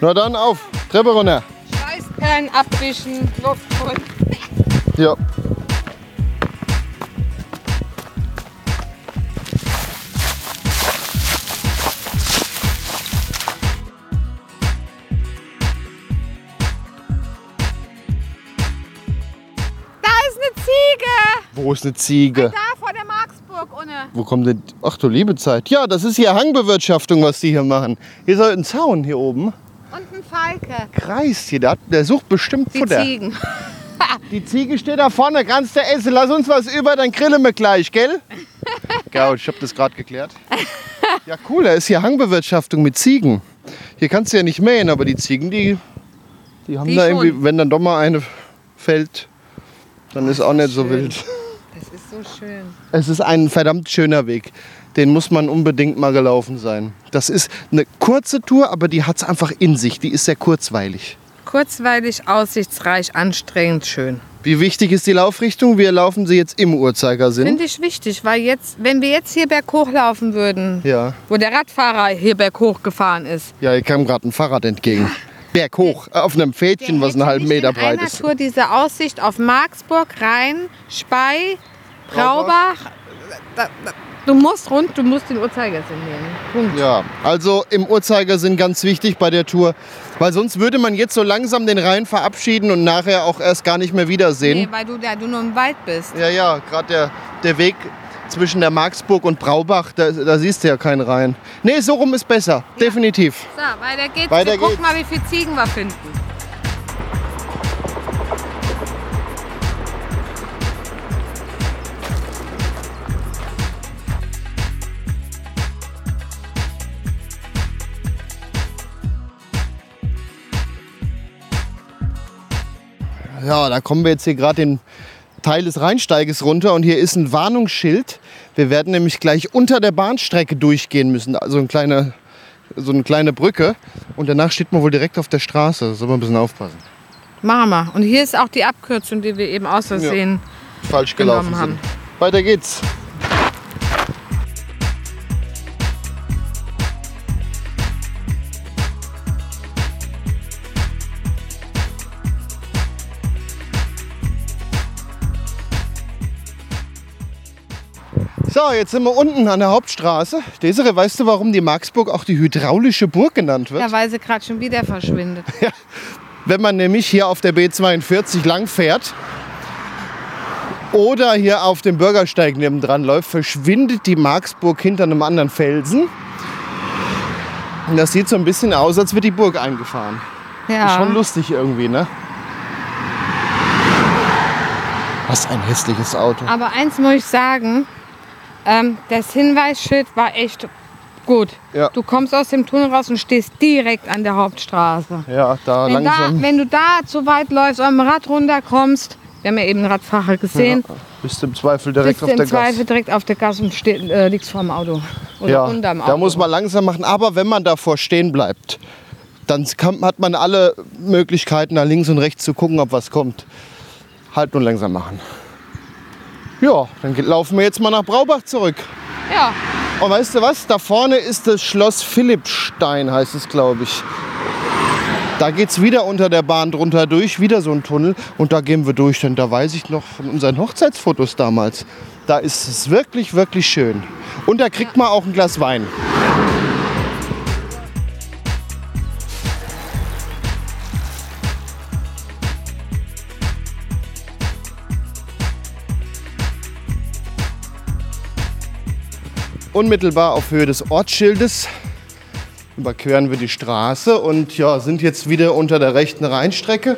Na 0.00 0.12
dann 0.12 0.36
auf, 0.36 0.68
Treppe 0.90 1.10
runter. 1.10 1.42
Scheißperlen 1.72 2.50
abwischen, 2.50 3.20
Luft 3.42 3.62
holen. 3.82 4.02
Ja. 4.96 5.16
Da 20.02 20.10
ist 20.28 20.36
eine 20.36 20.54
Ziege. 20.56 21.10
Wo 21.52 21.72
ist 21.72 21.84
eine 21.84 21.94
Ziege? 21.94 22.52
Da 22.54 22.69
Marksburg 23.60 23.78
ohne. 23.82 23.92
Wo 24.12 24.24
kommt 24.24 24.46
denn? 24.46 24.62
Ach 24.82 24.96
du 24.96 25.08
liebe 25.08 25.34
Zeit. 25.34 25.68
Ja, 25.68 25.86
das 25.86 26.04
ist 26.04 26.16
hier 26.16 26.34
Hangbewirtschaftung, 26.34 27.22
was 27.22 27.40
die 27.40 27.50
hier 27.50 27.64
machen. 27.64 27.96
Hier 28.26 28.36
soll 28.36 28.52
ein 28.52 28.64
Zaun 28.64 29.04
hier 29.04 29.18
oben. 29.18 29.46
Und 29.46 29.54
ein 29.92 30.22
Falke. 30.28 30.88
Kreis 30.92 31.48
hier, 31.48 31.60
der, 31.60 31.76
der 31.90 32.04
sucht 32.04 32.28
bestimmt 32.28 32.72
Die 32.74 32.78
Futter. 32.78 33.02
Ziegen. 33.02 33.36
Die 34.30 34.42
Ziege 34.44 34.78
steht 34.78 34.98
da 34.98 35.10
vorne, 35.10 35.44
kannst 35.44 35.76
du 35.76 35.80
essen. 35.80 36.12
Lass 36.12 36.30
uns 36.30 36.48
was 36.48 36.72
über, 36.74 36.96
dann 36.96 37.10
grillen 37.12 37.42
wir 37.42 37.52
gleich, 37.52 37.90
gell? 37.92 38.20
Ja, 39.12 39.34
ich 39.34 39.46
habe 39.48 39.58
das 39.60 39.74
gerade 39.74 39.94
geklärt. 39.96 40.30
Ja, 41.26 41.34
cool, 41.48 41.64
da 41.64 41.72
ist 41.72 41.86
hier 41.86 42.00
Hangbewirtschaftung 42.00 42.80
mit 42.82 42.96
Ziegen. 42.96 43.42
Hier 43.96 44.08
kannst 44.08 44.32
du 44.32 44.36
ja 44.36 44.42
nicht 44.44 44.60
mähen, 44.60 44.88
aber 44.88 45.04
die 45.04 45.16
Ziegen, 45.16 45.50
die, 45.50 45.76
die 46.68 46.78
haben 46.78 46.88
Die 46.88 46.94
da 46.94 47.08
schon. 47.08 47.16
irgendwie, 47.26 47.42
wenn 47.44 47.58
dann 47.58 47.68
doch 47.70 47.80
mal 47.80 47.98
eine 48.00 48.22
fällt, 48.76 49.28
dann 50.14 50.28
ist 50.28 50.40
auch 50.40 50.52
nicht 50.52 50.70
so 50.70 50.88
wild. 50.88 51.24
Ist 52.20 52.28
so 52.38 52.46
schön. 52.46 52.62
Es 52.92 53.08
ist 53.08 53.20
ein 53.20 53.48
verdammt 53.48 53.88
schöner 53.88 54.26
Weg. 54.26 54.52
Den 54.96 55.10
muss 55.12 55.30
man 55.30 55.48
unbedingt 55.48 55.98
mal 55.98 56.12
gelaufen 56.12 56.58
sein. 56.58 56.92
Das 57.12 57.30
ist 57.30 57.50
eine 57.70 57.84
kurze 58.00 58.40
Tour, 58.40 58.70
aber 58.72 58.88
die 58.88 59.04
hat 59.04 59.18
es 59.18 59.22
einfach 59.24 59.52
in 59.58 59.76
sich. 59.76 60.00
Die 60.00 60.08
ist 60.10 60.24
sehr 60.24 60.36
kurzweilig. 60.36 61.16
Kurzweilig, 61.44 62.28
aussichtsreich, 62.28 63.14
anstrengend, 63.14 63.86
schön. 63.86 64.20
Wie 64.42 64.58
wichtig 64.60 64.92
ist 64.92 65.06
die 65.06 65.12
Laufrichtung? 65.12 65.78
Wir 65.78 65.92
laufen 65.92 66.26
sie 66.26 66.36
jetzt 66.36 66.58
im 66.60 66.74
Uhrzeigersinn. 66.74 67.46
Finde 67.46 67.64
ich 67.64 67.80
wichtig, 67.80 68.24
weil 68.24 68.40
jetzt, 68.40 68.76
wenn 68.82 69.00
wir 69.02 69.10
jetzt 69.10 69.34
hier 69.34 69.46
berghoch 69.46 69.90
laufen 69.90 70.32
würden, 70.32 70.80
Ja. 70.84 71.12
wo 71.28 71.36
der 71.36 71.52
Radfahrer 71.52 72.08
hier 72.16 72.36
berghoch 72.36 72.82
gefahren 72.82 73.26
ist, 73.26 73.54
Ja, 73.60 73.72
hier 73.72 73.82
kam 73.82 74.06
gerade 74.06 74.28
ein 74.28 74.32
Fahrrad 74.32 74.64
entgegen. 74.64 75.10
Berghoch, 75.52 76.08
äh, 76.08 76.18
auf 76.18 76.34
einem 76.34 76.52
Pfädchen, 76.52 77.00
was 77.00 77.14
einen 77.14 77.26
halben 77.26 77.48
Meter 77.48 77.68
nicht 77.70 77.78
in 77.78 77.82
breit 77.84 77.98
einer 77.98 78.06
ist. 78.06 78.20
Tour 78.20 78.34
diese 78.34 78.70
Aussicht 78.70 79.20
auf 79.20 79.38
Marksburg, 79.38 80.08
Rhein, 80.20 80.68
Spey, 80.88 81.58
Braubach. 82.12 82.76
Da, 83.56 83.68
da, 83.84 83.92
du 84.26 84.34
musst 84.34 84.70
rund, 84.70 84.96
du 84.96 85.02
musst 85.02 85.28
den 85.28 85.38
Uhrzeigersinn 85.38 85.98
nehmen. 86.04 86.26
Punkt. 86.52 86.78
Ja, 86.78 87.04
also 87.24 87.64
im 87.70 87.86
Uhrzeigersinn 87.86 88.56
ganz 88.56 88.82
wichtig 88.84 89.18
bei 89.18 89.30
der 89.30 89.44
Tour, 89.44 89.74
weil 90.18 90.32
sonst 90.32 90.58
würde 90.60 90.78
man 90.78 90.94
jetzt 90.94 91.14
so 91.14 91.22
langsam 91.22 91.66
den 91.66 91.78
Rhein 91.78 92.06
verabschieden 92.06 92.70
und 92.70 92.84
nachher 92.84 93.24
auch 93.24 93.40
erst 93.40 93.64
gar 93.64 93.78
nicht 93.78 93.92
mehr 93.94 94.08
wiedersehen. 94.08 94.58
Nee, 94.58 94.68
weil 94.70 94.84
du 94.84 94.98
da 94.98 95.16
du 95.16 95.26
nur 95.26 95.40
im 95.40 95.54
Wald 95.54 95.76
bist. 95.84 96.14
Ja, 96.16 96.28
ja, 96.28 96.60
gerade 96.70 96.88
der, 96.88 97.10
der 97.42 97.58
Weg 97.58 97.74
zwischen 98.28 98.60
der 98.60 98.70
Marksburg 98.70 99.24
und 99.24 99.38
Braubach, 99.38 99.92
da, 99.92 100.10
da 100.12 100.38
siehst 100.38 100.62
du 100.64 100.68
ja 100.68 100.76
keinen 100.76 101.00
Rhein. 101.00 101.34
Nee, 101.62 101.80
so 101.80 101.94
rum 101.94 102.14
ist 102.14 102.26
besser, 102.26 102.62
definitiv. 102.78 103.34
So, 103.56 103.62
weiter 103.82 104.08
geht's. 104.08 104.30
Weiter 104.30 104.52
wir 104.52 104.58
gucken 104.58 104.76
geht's. 104.76 104.88
mal, 104.88 104.96
wie 104.96 105.04
viele 105.04 105.24
Ziegen 105.26 105.54
wir 105.54 105.66
finden. 105.66 105.94
Ja, 123.50 123.68
da 123.68 123.80
kommen 123.80 124.04
wir 124.04 124.12
jetzt 124.12 124.22
hier 124.22 124.36
gerade 124.36 124.54
den 124.54 124.78
Teil 125.42 125.64
des 125.64 125.80
Rheinsteiges 125.80 126.44
runter 126.44 126.72
und 126.72 126.84
hier 126.84 126.98
ist 126.98 127.16
ein 127.16 127.32
Warnungsschild. 127.32 128.20
Wir 128.54 128.70
werden 128.70 128.92
nämlich 128.92 129.18
gleich 129.18 129.52
unter 129.52 129.80
der 129.80 129.90
Bahnstrecke 129.90 130.54
durchgehen 130.54 131.10
müssen, 131.10 131.34
also 131.34 131.58
eine 131.58 131.66
kleine, 131.66 132.12
so 132.76 132.92
eine 132.92 133.02
kleine 133.02 133.32
Brücke. 133.32 133.74
Und 134.14 134.28
danach 134.28 134.52
steht 134.52 134.70
man 134.70 134.82
wohl 134.82 134.92
direkt 134.92 135.18
auf 135.18 135.26
der 135.26 135.40
Straße, 135.40 135.84
da 135.84 135.94
soll 135.94 136.06
man 136.06 136.18
ein 136.18 136.20
bisschen 136.20 136.36
aufpassen. 136.36 136.76
Machen 137.42 137.70
wir. 137.70 137.90
Und 137.92 138.02
hier 138.02 138.22
ist 138.22 138.38
auch 138.38 138.46
die 138.46 138.62
Abkürzung, 138.62 139.20
die 139.20 139.36
wir 139.36 139.48
eben 139.48 139.66
aus 139.66 139.88
Versehen. 139.88 140.38
Falsch 140.88 141.16
gelaufen 141.16 141.50
Genommen 141.50 141.70
sind. 141.72 142.20
Weiter 142.20 142.44
geht's. 142.44 142.80
So, 158.62 158.74
jetzt 158.74 158.90
sind 158.90 159.04
wir 159.04 159.16
unten 159.16 159.48
an 159.48 159.60
der 159.60 159.70
Hauptstraße. 159.70 160.42
Desiree, 160.60 160.94
weißt 160.94 161.18
du, 161.20 161.24
warum 161.24 161.50
die 161.50 161.62
Marksburg 161.62 162.10
auch 162.10 162.24
die 162.24 162.36
hydraulische 162.36 163.08
Burg 163.08 163.34
genannt 163.34 163.70
wird? 163.70 163.80
Ja, 163.80 163.90
weil 163.90 164.10
sie 164.10 164.18
gerade 164.18 164.44
schon 164.44 164.60
wieder 164.60 164.84
verschwindet. 164.84 165.46
Wenn 166.44 166.60
man 166.60 166.76
nämlich 166.76 167.06
hier 167.06 167.26
auf 167.26 167.40
der 167.40 167.54
B42 167.54 168.46
lang 168.46 168.66
fährt 168.66 169.14
oder 170.92 171.32
hier 171.32 171.62
auf 171.62 171.80
dem 171.80 171.96
Bürgersteig 171.96 172.58
nebendran 172.58 173.02
läuft, 173.02 173.30
verschwindet 173.30 174.04
die 174.04 174.16
Marksburg 174.16 174.78
hinter 174.82 175.04
einem 175.04 175.22
anderen 175.22 175.48
Felsen. 175.48 176.10
Und 177.88 177.96
das 177.96 178.12
sieht 178.12 178.28
so 178.28 178.36
ein 178.36 178.44
bisschen 178.44 178.74
aus, 178.74 178.98
als 178.98 179.14
wird 179.14 179.24
die 179.24 179.30
Burg 179.30 179.58
eingefahren. 179.58 180.20
Ist 180.68 180.74
Ja. 180.74 180.98
schon 180.98 181.14
lustig 181.14 181.50
irgendwie, 181.50 181.88
ne? 181.88 182.06
Was 185.28 185.48
ein 185.48 185.62
hässliches 185.62 186.14
Auto. 186.14 186.44
Aber 186.46 186.72
eins 186.74 186.98
muss 186.98 187.12
ich 187.14 187.24
sagen, 187.24 187.86
ähm, 188.66 188.98
das 189.08 189.32
Hinweisschild 189.32 190.06
war 190.16 190.34
echt 190.36 190.68
gut. 191.26 191.48
Ja. 191.72 191.88
Du 191.90 192.02
kommst 192.02 192.34
aus 192.34 192.48
dem 192.48 192.66
Tunnel 192.66 192.92
raus 192.92 193.08
und 193.10 193.18
stehst 193.18 193.52
direkt 193.60 194.08
an 194.08 194.24
der 194.24 194.34
Hauptstraße. 194.36 195.24
Ja, 195.28 195.58
da 195.64 195.86
Wenn, 195.86 196.04
da, 196.04 196.10
langsam. 196.10 196.42
wenn 196.42 196.58
du 196.58 196.66
da 196.66 197.00
zu 197.06 197.24
weit 197.26 197.50
läufst, 197.50 197.80
am 197.80 198.00
Rad 198.00 198.28
runterkommst, 198.28 199.16
wir 199.42 199.50
haben 199.50 199.58
ja 199.58 199.64
eben 199.64 199.84
Radfahrer 199.84 200.36
gesehen, 200.36 200.84
bist 201.22 201.42
du 201.42 201.46
im 201.46 201.54
Zweifel 201.54 201.92
direkt 201.92 202.20
bist 202.20 202.22
du 202.22 202.26
auf 202.26 202.30
im 202.32 202.36
der 202.38 202.46
Zweifel 202.46 202.78
Gas. 202.78 202.86
direkt 202.86 203.10
auf 203.10 203.24
der 203.24 203.36
Gas 203.36 203.60
und 203.60 203.72
steh, 203.74 203.92
äh, 203.92 204.28
liegst 204.28 204.50
vor 204.50 204.62
dem 204.62 204.70
Auto. 204.70 205.00
Oder 205.40 205.50
Ja, 205.52 205.64
unterm 205.64 206.00
Auto. 206.00 206.10
da 206.10 206.16
muss 206.16 206.36
man 206.36 206.50
langsam 206.50 206.84
machen. 206.84 207.04
Aber 207.04 207.34
wenn 207.34 207.46
man 207.46 207.62
davor 207.64 207.96
stehen 207.96 208.32
bleibt, 208.32 208.78
dann 209.46 209.66
kann, 209.76 210.02
hat 210.02 210.18
man 210.18 210.34
alle 210.34 210.74
Möglichkeiten, 210.98 211.74
nach 211.74 211.84
links 211.84 212.08
und 212.08 212.18
rechts 212.18 212.44
zu 212.44 212.54
gucken, 212.54 212.80
ob 212.80 212.92
was 212.92 213.10
kommt. 213.10 213.44
Halt 214.34 214.54
nur 214.54 214.62
langsam 214.62 214.92
machen. 214.92 215.20
Ja, 216.60 216.88
dann 217.02 217.14
laufen 217.16 217.56
wir 217.56 217.64
jetzt 217.64 217.80
mal 217.80 217.90
nach 217.90 218.04
Braubach 218.04 218.42
zurück. 218.42 218.76
Ja, 219.32 219.52
Und 220.00 220.10
weißt 220.10 220.34
du 220.34 220.42
was? 220.42 220.66
Da 220.66 220.78
vorne 220.78 221.16
ist 221.16 221.46
das 221.46 221.62
Schloss 221.62 222.02
Philippstein, 222.02 223.10
heißt 223.10 223.34
es, 223.34 223.48
glaube 223.48 223.84
ich. 223.84 224.02
Da 225.38 225.50
geht 225.50 225.70
es 225.70 225.80
wieder 225.80 226.04
unter 226.04 226.28
der 226.28 226.42
Bahn 226.42 226.70
drunter 226.70 227.06
durch, 227.06 227.40
wieder 227.40 227.62
so 227.62 227.72
ein 227.72 227.82
Tunnel. 227.82 228.14
Und 228.36 228.52
da 228.52 228.60
gehen 228.60 228.86
wir 228.86 228.92
durch, 228.92 229.20
denn 229.20 229.36
da 229.36 229.50
weiß 229.50 229.74
ich 229.74 229.88
noch 229.88 230.02
von 230.02 230.28
unseren 230.28 230.58
Hochzeitsfotos 230.58 231.36
damals. 231.36 231.86
Da 232.26 232.38
ist 232.38 232.68
es 232.68 232.90
wirklich, 232.90 233.32
wirklich 233.32 233.66
schön. 233.66 234.02
Und 234.46 234.60
da 234.60 234.68
kriegt 234.68 234.96
man 234.98 235.06
auch 235.06 235.24
ein 235.24 235.32
Glas 235.32 235.58
Wein. 235.60 235.86
Unmittelbar 249.72 250.32
auf 250.32 250.50
Höhe 250.50 250.66
des 250.66 250.90
Ortsschildes 250.90 251.68
überqueren 252.76 253.30
wir 253.30 253.36
die 253.36 253.48
Straße 253.48 254.18
und 254.18 254.56
ja, 254.58 254.80
sind 254.80 255.00
jetzt 255.00 255.28
wieder 255.28 255.54
unter 255.54 255.78
der 255.78 255.94
rechten 255.94 256.24
Rheinstrecke 256.24 256.96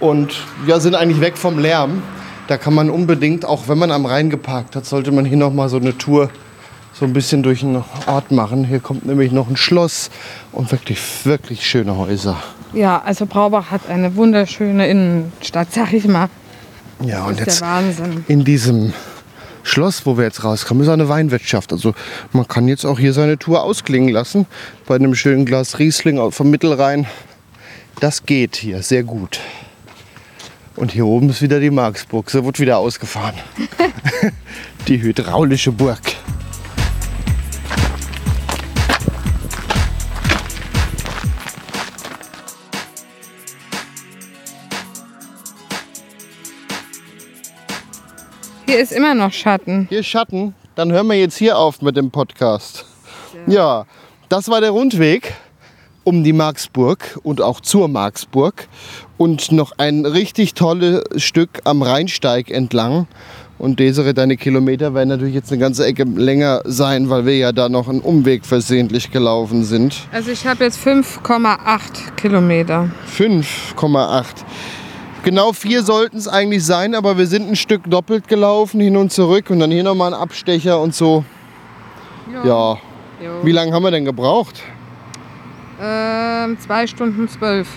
und 0.00 0.34
ja, 0.66 0.80
sind 0.80 0.94
eigentlich 0.94 1.20
weg 1.20 1.38
vom 1.38 1.58
Lärm. 1.58 2.02
Da 2.48 2.58
kann 2.58 2.74
man 2.74 2.90
unbedingt, 2.90 3.46
auch 3.46 3.68
wenn 3.68 3.78
man 3.78 3.90
am 3.90 4.04
Rhein 4.04 4.28
geparkt 4.28 4.76
hat, 4.76 4.84
sollte 4.84 5.12
man 5.12 5.24
hier 5.24 5.38
noch 5.38 5.52
mal 5.52 5.68
so 5.70 5.78
eine 5.78 5.96
Tour 5.96 6.28
so 6.92 7.06
ein 7.06 7.12
bisschen 7.14 7.42
durch 7.42 7.60
den 7.60 7.82
Ort 8.06 8.30
machen. 8.30 8.64
Hier 8.64 8.80
kommt 8.80 9.06
nämlich 9.06 9.32
noch 9.32 9.48
ein 9.48 9.56
Schloss 9.56 10.10
und 10.52 10.70
wirklich, 10.72 11.00
wirklich 11.24 11.66
schöne 11.66 11.96
Häuser. 11.96 12.36
ja, 12.74 13.00
also 13.02 13.24
Braubach 13.24 13.70
hat 13.70 13.88
eine 13.88 14.14
wunderschöne 14.14 14.86
Innenstadt, 14.88 15.68
sag 15.72 15.92
ich 15.94 16.06
mal. 16.06 16.28
Ja, 17.00 17.24
und 17.24 17.40
Das 17.40 17.54
ist 17.54 17.60
jetzt 17.62 18.00
in 18.28 18.44
diesem 18.44 18.92
Schloss, 19.64 20.04
wo 20.06 20.16
wir 20.16 20.24
jetzt 20.24 20.44
rauskommen, 20.44 20.84
ist 20.84 20.90
eine 20.90 21.08
Weinwirtschaft. 21.08 21.72
Also 21.72 21.94
man 22.32 22.46
kann 22.46 22.68
jetzt 22.68 22.84
auch 22.84 22.98
hier 22.98 23.12
seine 23.12 23.38
Tour 23.38 23.62
ausklingen 23.62 24.10
lassen. 24.10 24.46
Bei 24.86 24.94
einem 24.94 25.14
schönen 25.14 25.46
Glas 25.46 25.78
Riesling 25.78 26.30
vom 26.30 26.50
Mittelrhein. 26.50 27.06
Das 27.98 28.26
geht 28.26 28.56
hier 28.56 28.82
sehr 28.82 29.02
gut. 29.02 29.40
Und 30.76 30.92
hier 30.92 31.06
oben 31.06 31.30
ist 31.30 31.40
wieder 31.40 31.60
die 31.60 31.70
Marksburg. 31.70 32.30
Sie 32.30 32.44
wird 32.44 32.60
wieder 32.60 32.78
ausgefahren. 32.78 33.34
die 34.88 35.00
hydraulische 35.00 35.72
Burg. 35.72 36.13
Hier 48.74 48.82
ist 48.82 48.90
immer 48.90 49.14
noch 49.14 49.32
Schatten. 49.32 49.86
Hier 49.88 50.00
ist 50.00 50.08
Schatten. 50.08 50.52
Dann 50.74 50.90
hören 50.90 51.06
wir 51.06 51.14
jetzt 51.14 51.36
hier 51.36 51.56
auf 51.56 51.80
mit 51.80 51.96
dem 51.96 52.10
Podcast. 52.10 52.84
Ja, 53.46 53.86
das 54.28 54.48
war 54.48 54.60
der 54.60 54.70
Rundweg 54.70 55.32
um 56.02 56.24
die 56.24 56.32
Marksburg 56.32 57.20
und 57.22 57.40
auch 57.40 57.60
zur 57.60 57.86
Marksburg. 57.86 58.66
Und 59.16 59.52
noch 59.52 59.78
ein 59.78 60.04
richtig 60.04 60.54
tolles 60.54 61.04
Stück 61.22 61.60
am 61.62 61.82
Rheinsteig 61.82 62.50
entlang. 62.50 63.06
Und 63.58 63.78
Desiree, 63.78 64.12
deine 64.12 64.36
Kilometer 64.36 64.92
werden 64.92 65.10
natürlich 65.10 65.34
jetzt 65.36 65.52
eine 65.52 65.60
ganze 65.60 65.86
Ecke 65.86 66.02
länger 66.02 66.62
sein, 66.64 67.08
weil 67.08 67.26
wir 67.26 67.36
ja 67.36 67.52
da 67.52 67.68
noch 67.68 67.88
einen 67.88 68.00
Umweg 68.00 68.44
versehentlich 68.44 69.12
gelaufen 69.12 69.62
sind. 69.62 69.94
Also 70.10 70.32
ich 70.32 70.48
habe 70.48 70.64
jetzt 70.64 70.84
5,8 70.84 72.16
Kilometer. 72.16 72.90
5,8. 73.16 74.24
Genau 75.24 75.54
vier 75.54 75.82
sollten 75.82 76.18
es 76.18 76.28
eigentlich 76.28 76.66
sein, 76.66 76.94
aber 76.94 77.16
wir 77.16 77.26
sind 77.26 77.48
ein 77.48 77.56
Stück 77.56 77.88
doppelt 77.88 78.28
gelaufen, 78.28 78.78
hin 78.78 78.94
und 78.96 79.10
zurück 79.10 79.48
und 79.48 79.58
dann 79.58 79.70
hier 79.70 79.82
nochmal 79.82 80.12
ein 80.12 80.20
Abstecher 80.20 80.78
und 80.78 80.94
so. 80.94 81.24
Ja. 82.44 82.78
Jo. 83.22 83.30
Wie 83.42 83.52
lange 83.52 83.72
haben 83.72 83.82
wir 83.82 83.90
denn 83.90 84.04
gebraucht? 84.04 84.62
Ähm, 85.80 86.58
zwei 86.60 86.86
Stunden 86.86 87.26
zwölf. 87.26 87.68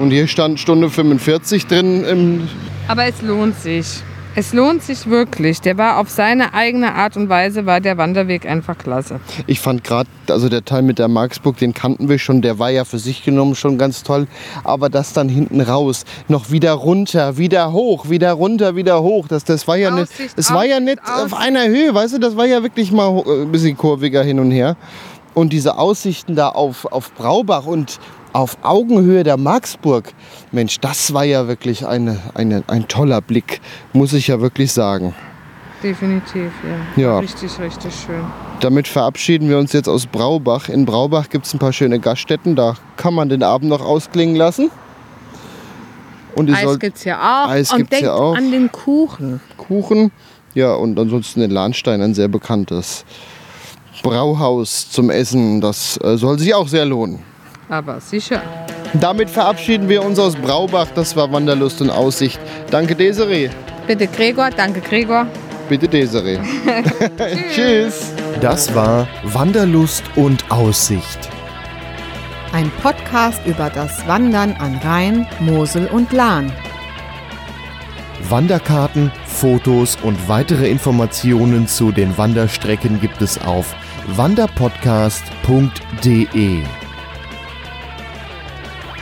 Und 0.00 0.10
hier 0.10 0.26
stand 0.26 0.58
Stunde 0.58 0.90
45 0.90 1.66
drin. 1.66 2.04
Im 2.04 2.48
Aber 2.88 3.04
es 3.04 3.22
lohnt 3.22 3.56
sich. 3.60 4.02
Es 4.34 4.54
lohnt 4.54 4.82
sich 4.82 5.10
wirklich. 5.10 5.60
Der 5.60 5.76
war 5.76 5.98
auf 5.98 6.08
seine 6.08 6.54
eigene 6.54 6.94
Art 6.94 7.18
und 7.18 7.28
Weise, 7.28 7.66
war 7.66 7.80
der 7.80 7.98
Wanderweg 7.98 8.46
einfach 8.46 8.78
klasse. 8.78 9.20
ich 9.46 9.60
fand 9.60 9.84
gerade, 9.84 10.08
also 10.28 10.48
der 10.48 10.64
Teil 10.64 10.80
mit 10.82 10.98
der 10.98 11.08
Marksburg, 11.08 11.58
den 11.58 11.74
kannten 11.74 12.08
wir 12.08 12.18
schon, 12.18 12.40
der 12.40 12.58
war 12.58 12.70
ja 12.70 12.84
für 12.84 12.98
sich 12.98 13.24
genommen 13.24 13.54
schon 13.54 13.76
ganz 13.76 14.02
toll. 14.02 14.26
Aber 14.64 14.88
das 14.88 15.12
dann 15.12 15.28
hinten 15.28 15.60
raus, 15.60 16.04
noch 16.28 16.50
wieder 16.50 16.72
runter, 16.72 17.36
wieder 17.36 17.72
hoch, 17.72 18.08
wieder 18.08 18.32
runter, 18.32 18.74
wieder 18.74 19.02
hoch, 19.02 19.28
das, 19.28 19.44
das 19.44 19.68
war 19.68 19.76
ja 19.76 19.90
nicht, 19.90 20.12
Aussicht, 20.12 20.34
es 20.38 20.50
war 20.50 20.64
ja 20.64 20.80
nicht 20.80 21.00
auf 21.04 21.34
einer 21.34 21.66
Höhe, 21.66 21.94
weißt 21.94 22.14
du, 22.14 22.18
das 22.18 22.36
war 22.36 22.46
ja 22.46 22.62
wirklich 22.62 22.90
mal 22.90 23.22
äh, 23.26 23.42
ein 23.42 23.52
bisschen 23.52 23.76
kurviger 23.76 24.22
hin 24.22 24.40
und 24.40 24.50
her. 24.50 24.76
Und 25.34 25.52
diese 25.52 25.78
Aussichten 25.78 26.36
da 26.36 26.48
auf, 26.50 26.84
auf 26.86 27.12
Braubach 27.14 27.66
und 27.66 27.98
auf 28.32 28.56
Augenhöhe 28.62 29.24
der 29.24 29.36
Marksburg, 29.36 30.12
Mensch, 30.50 30.80
das 30.80 31.12
war 31.12 31.24
ja 31.24 31.48
wirklich 31.48 31.86
eine, 31.86 32.18
eine, 32.34 32.64
ein 32.66 32.88
toller 32.88 33.20
Blick, 33.20 33.60
muss 33.92 34.12
ich 34.12 34.28
ja 34.28 34.40
wirklich 34.40 34.72
sagen. 34.72 35.14
Definitiv, 35.82 36.52
ja. 36.96 37.02
Ja. 37.02 37.18
Richtig, 37.18 37.58
richtig 37.58 37.92
schön. 37.94 38.24
Damit 38.60 38.86
verabschieden 38.86 39.48
wir 39.48 39.58
uns 39.58 39.72
jetzt 39.72 39.88
aus 39.88 40.06
Braubach. 40.06 40.68
In 40.68 40.84
Braubach 40.84 41.28
gibt 41.28 41.46
es 41.46 41.54
ein 41.54 41.58
paar 41.58 41.72
schöne 41.72 41.98
Gaststätten, 41.98 42.54
da 42.54 42.76
kann 42.96 43.14
man 43.14 43.28
den 43.28 43.42
Abend 43.42 43.68
noch 43.68 43.84
ausklingen 43.84 44.36
lassen. 44.36 44.70
Und 46.34 46.50
Eis 46.50 46.62
sollt 46.62 46.80
gibt's 46.80 47.04
ja 47.04 47.18
auch. 47.18 47.50
Eis 47.50 47.72
und 47.72 47.78
gibt's 47.78 47.90
denkt 47.90 48.04
ja 48.04 48.14
auch. 48.14 48.36
an 48.36 48.50
den 48.50 48.70
Kuchen. 48.70 49.40
Kuchen. 49.56 50.12
Ja, 50.54 50.74
und 50.74 50.98
ansonsten 50.98 51.40
den 51.40 51.50
Lahnstein, 51.50 52.00
ein 52.00 52.14
sehr 52.14 52.28
bekanntes 52.28 53.04
Brauhaus 54.02 54.90
zum 54.90 55.10
Essen. 55.10 55.60
Das 55.60 55.98
äh, 56.02 56.16
soll 56.16 56.38
sich 56.38 56.54
auch 56.54 56.68
sehr 56.68 56.84
lohnen. 56.84 57.20
Aber 57.72 58.00
sicher. 58.00 58.42
Damit 58.92 59.30
verabschieden 59.30 59.88
wir 59.88 60.04
uns 60.04 60.18
aus 60.18 60.36
Braubach. 60.36 60.88
Das 60.94 61.16
war 61.16 61.32
Wanderlust 61.32 61.80
und 61.80 61.88
Aussicht. 61.88 62.38
Danke, 62.70 62.94
Desiree. 62.94 63.48
Bitte 63.86 64.06
Gregor, 64.08 64.50
danke 64.50 64.82
Gregor. 64.82 65.26
Bitte, 65.70 65.88
Desiree. 65.88 66.38
Tschüss. 67.54 68.12
Das 68.42 68.74
war 68.74 69.08
Wanderlust 69.24 70.04
und 70.16 70.44
Aussicht. 70.50 71.30
Ein 72.52 72.70
Podcast 72.82 73.40
über 73.46 73.70
das 73.70 74.06
Wandern 74.06 74.54
an 74.58 74.78
Rhein, 74.84 75.26
Mosel 75.40 75.86
und 75.86 76.12
Lahn. 76.12 76.52
Wanderkarten, 78.28 79.10
Fotos 79.24 79.96
und 80.02 80.28
weitere 80.28 80.68
Informationen 80.68 81.66
zu 81.66 81.90
den 81.90 82.18
Wanderstrecken 82.18 83.00
gibt 83.00 83.22
es 83.22 83.40
auf 83.40 83.74
wanderpodcast.de. 84.08 86.81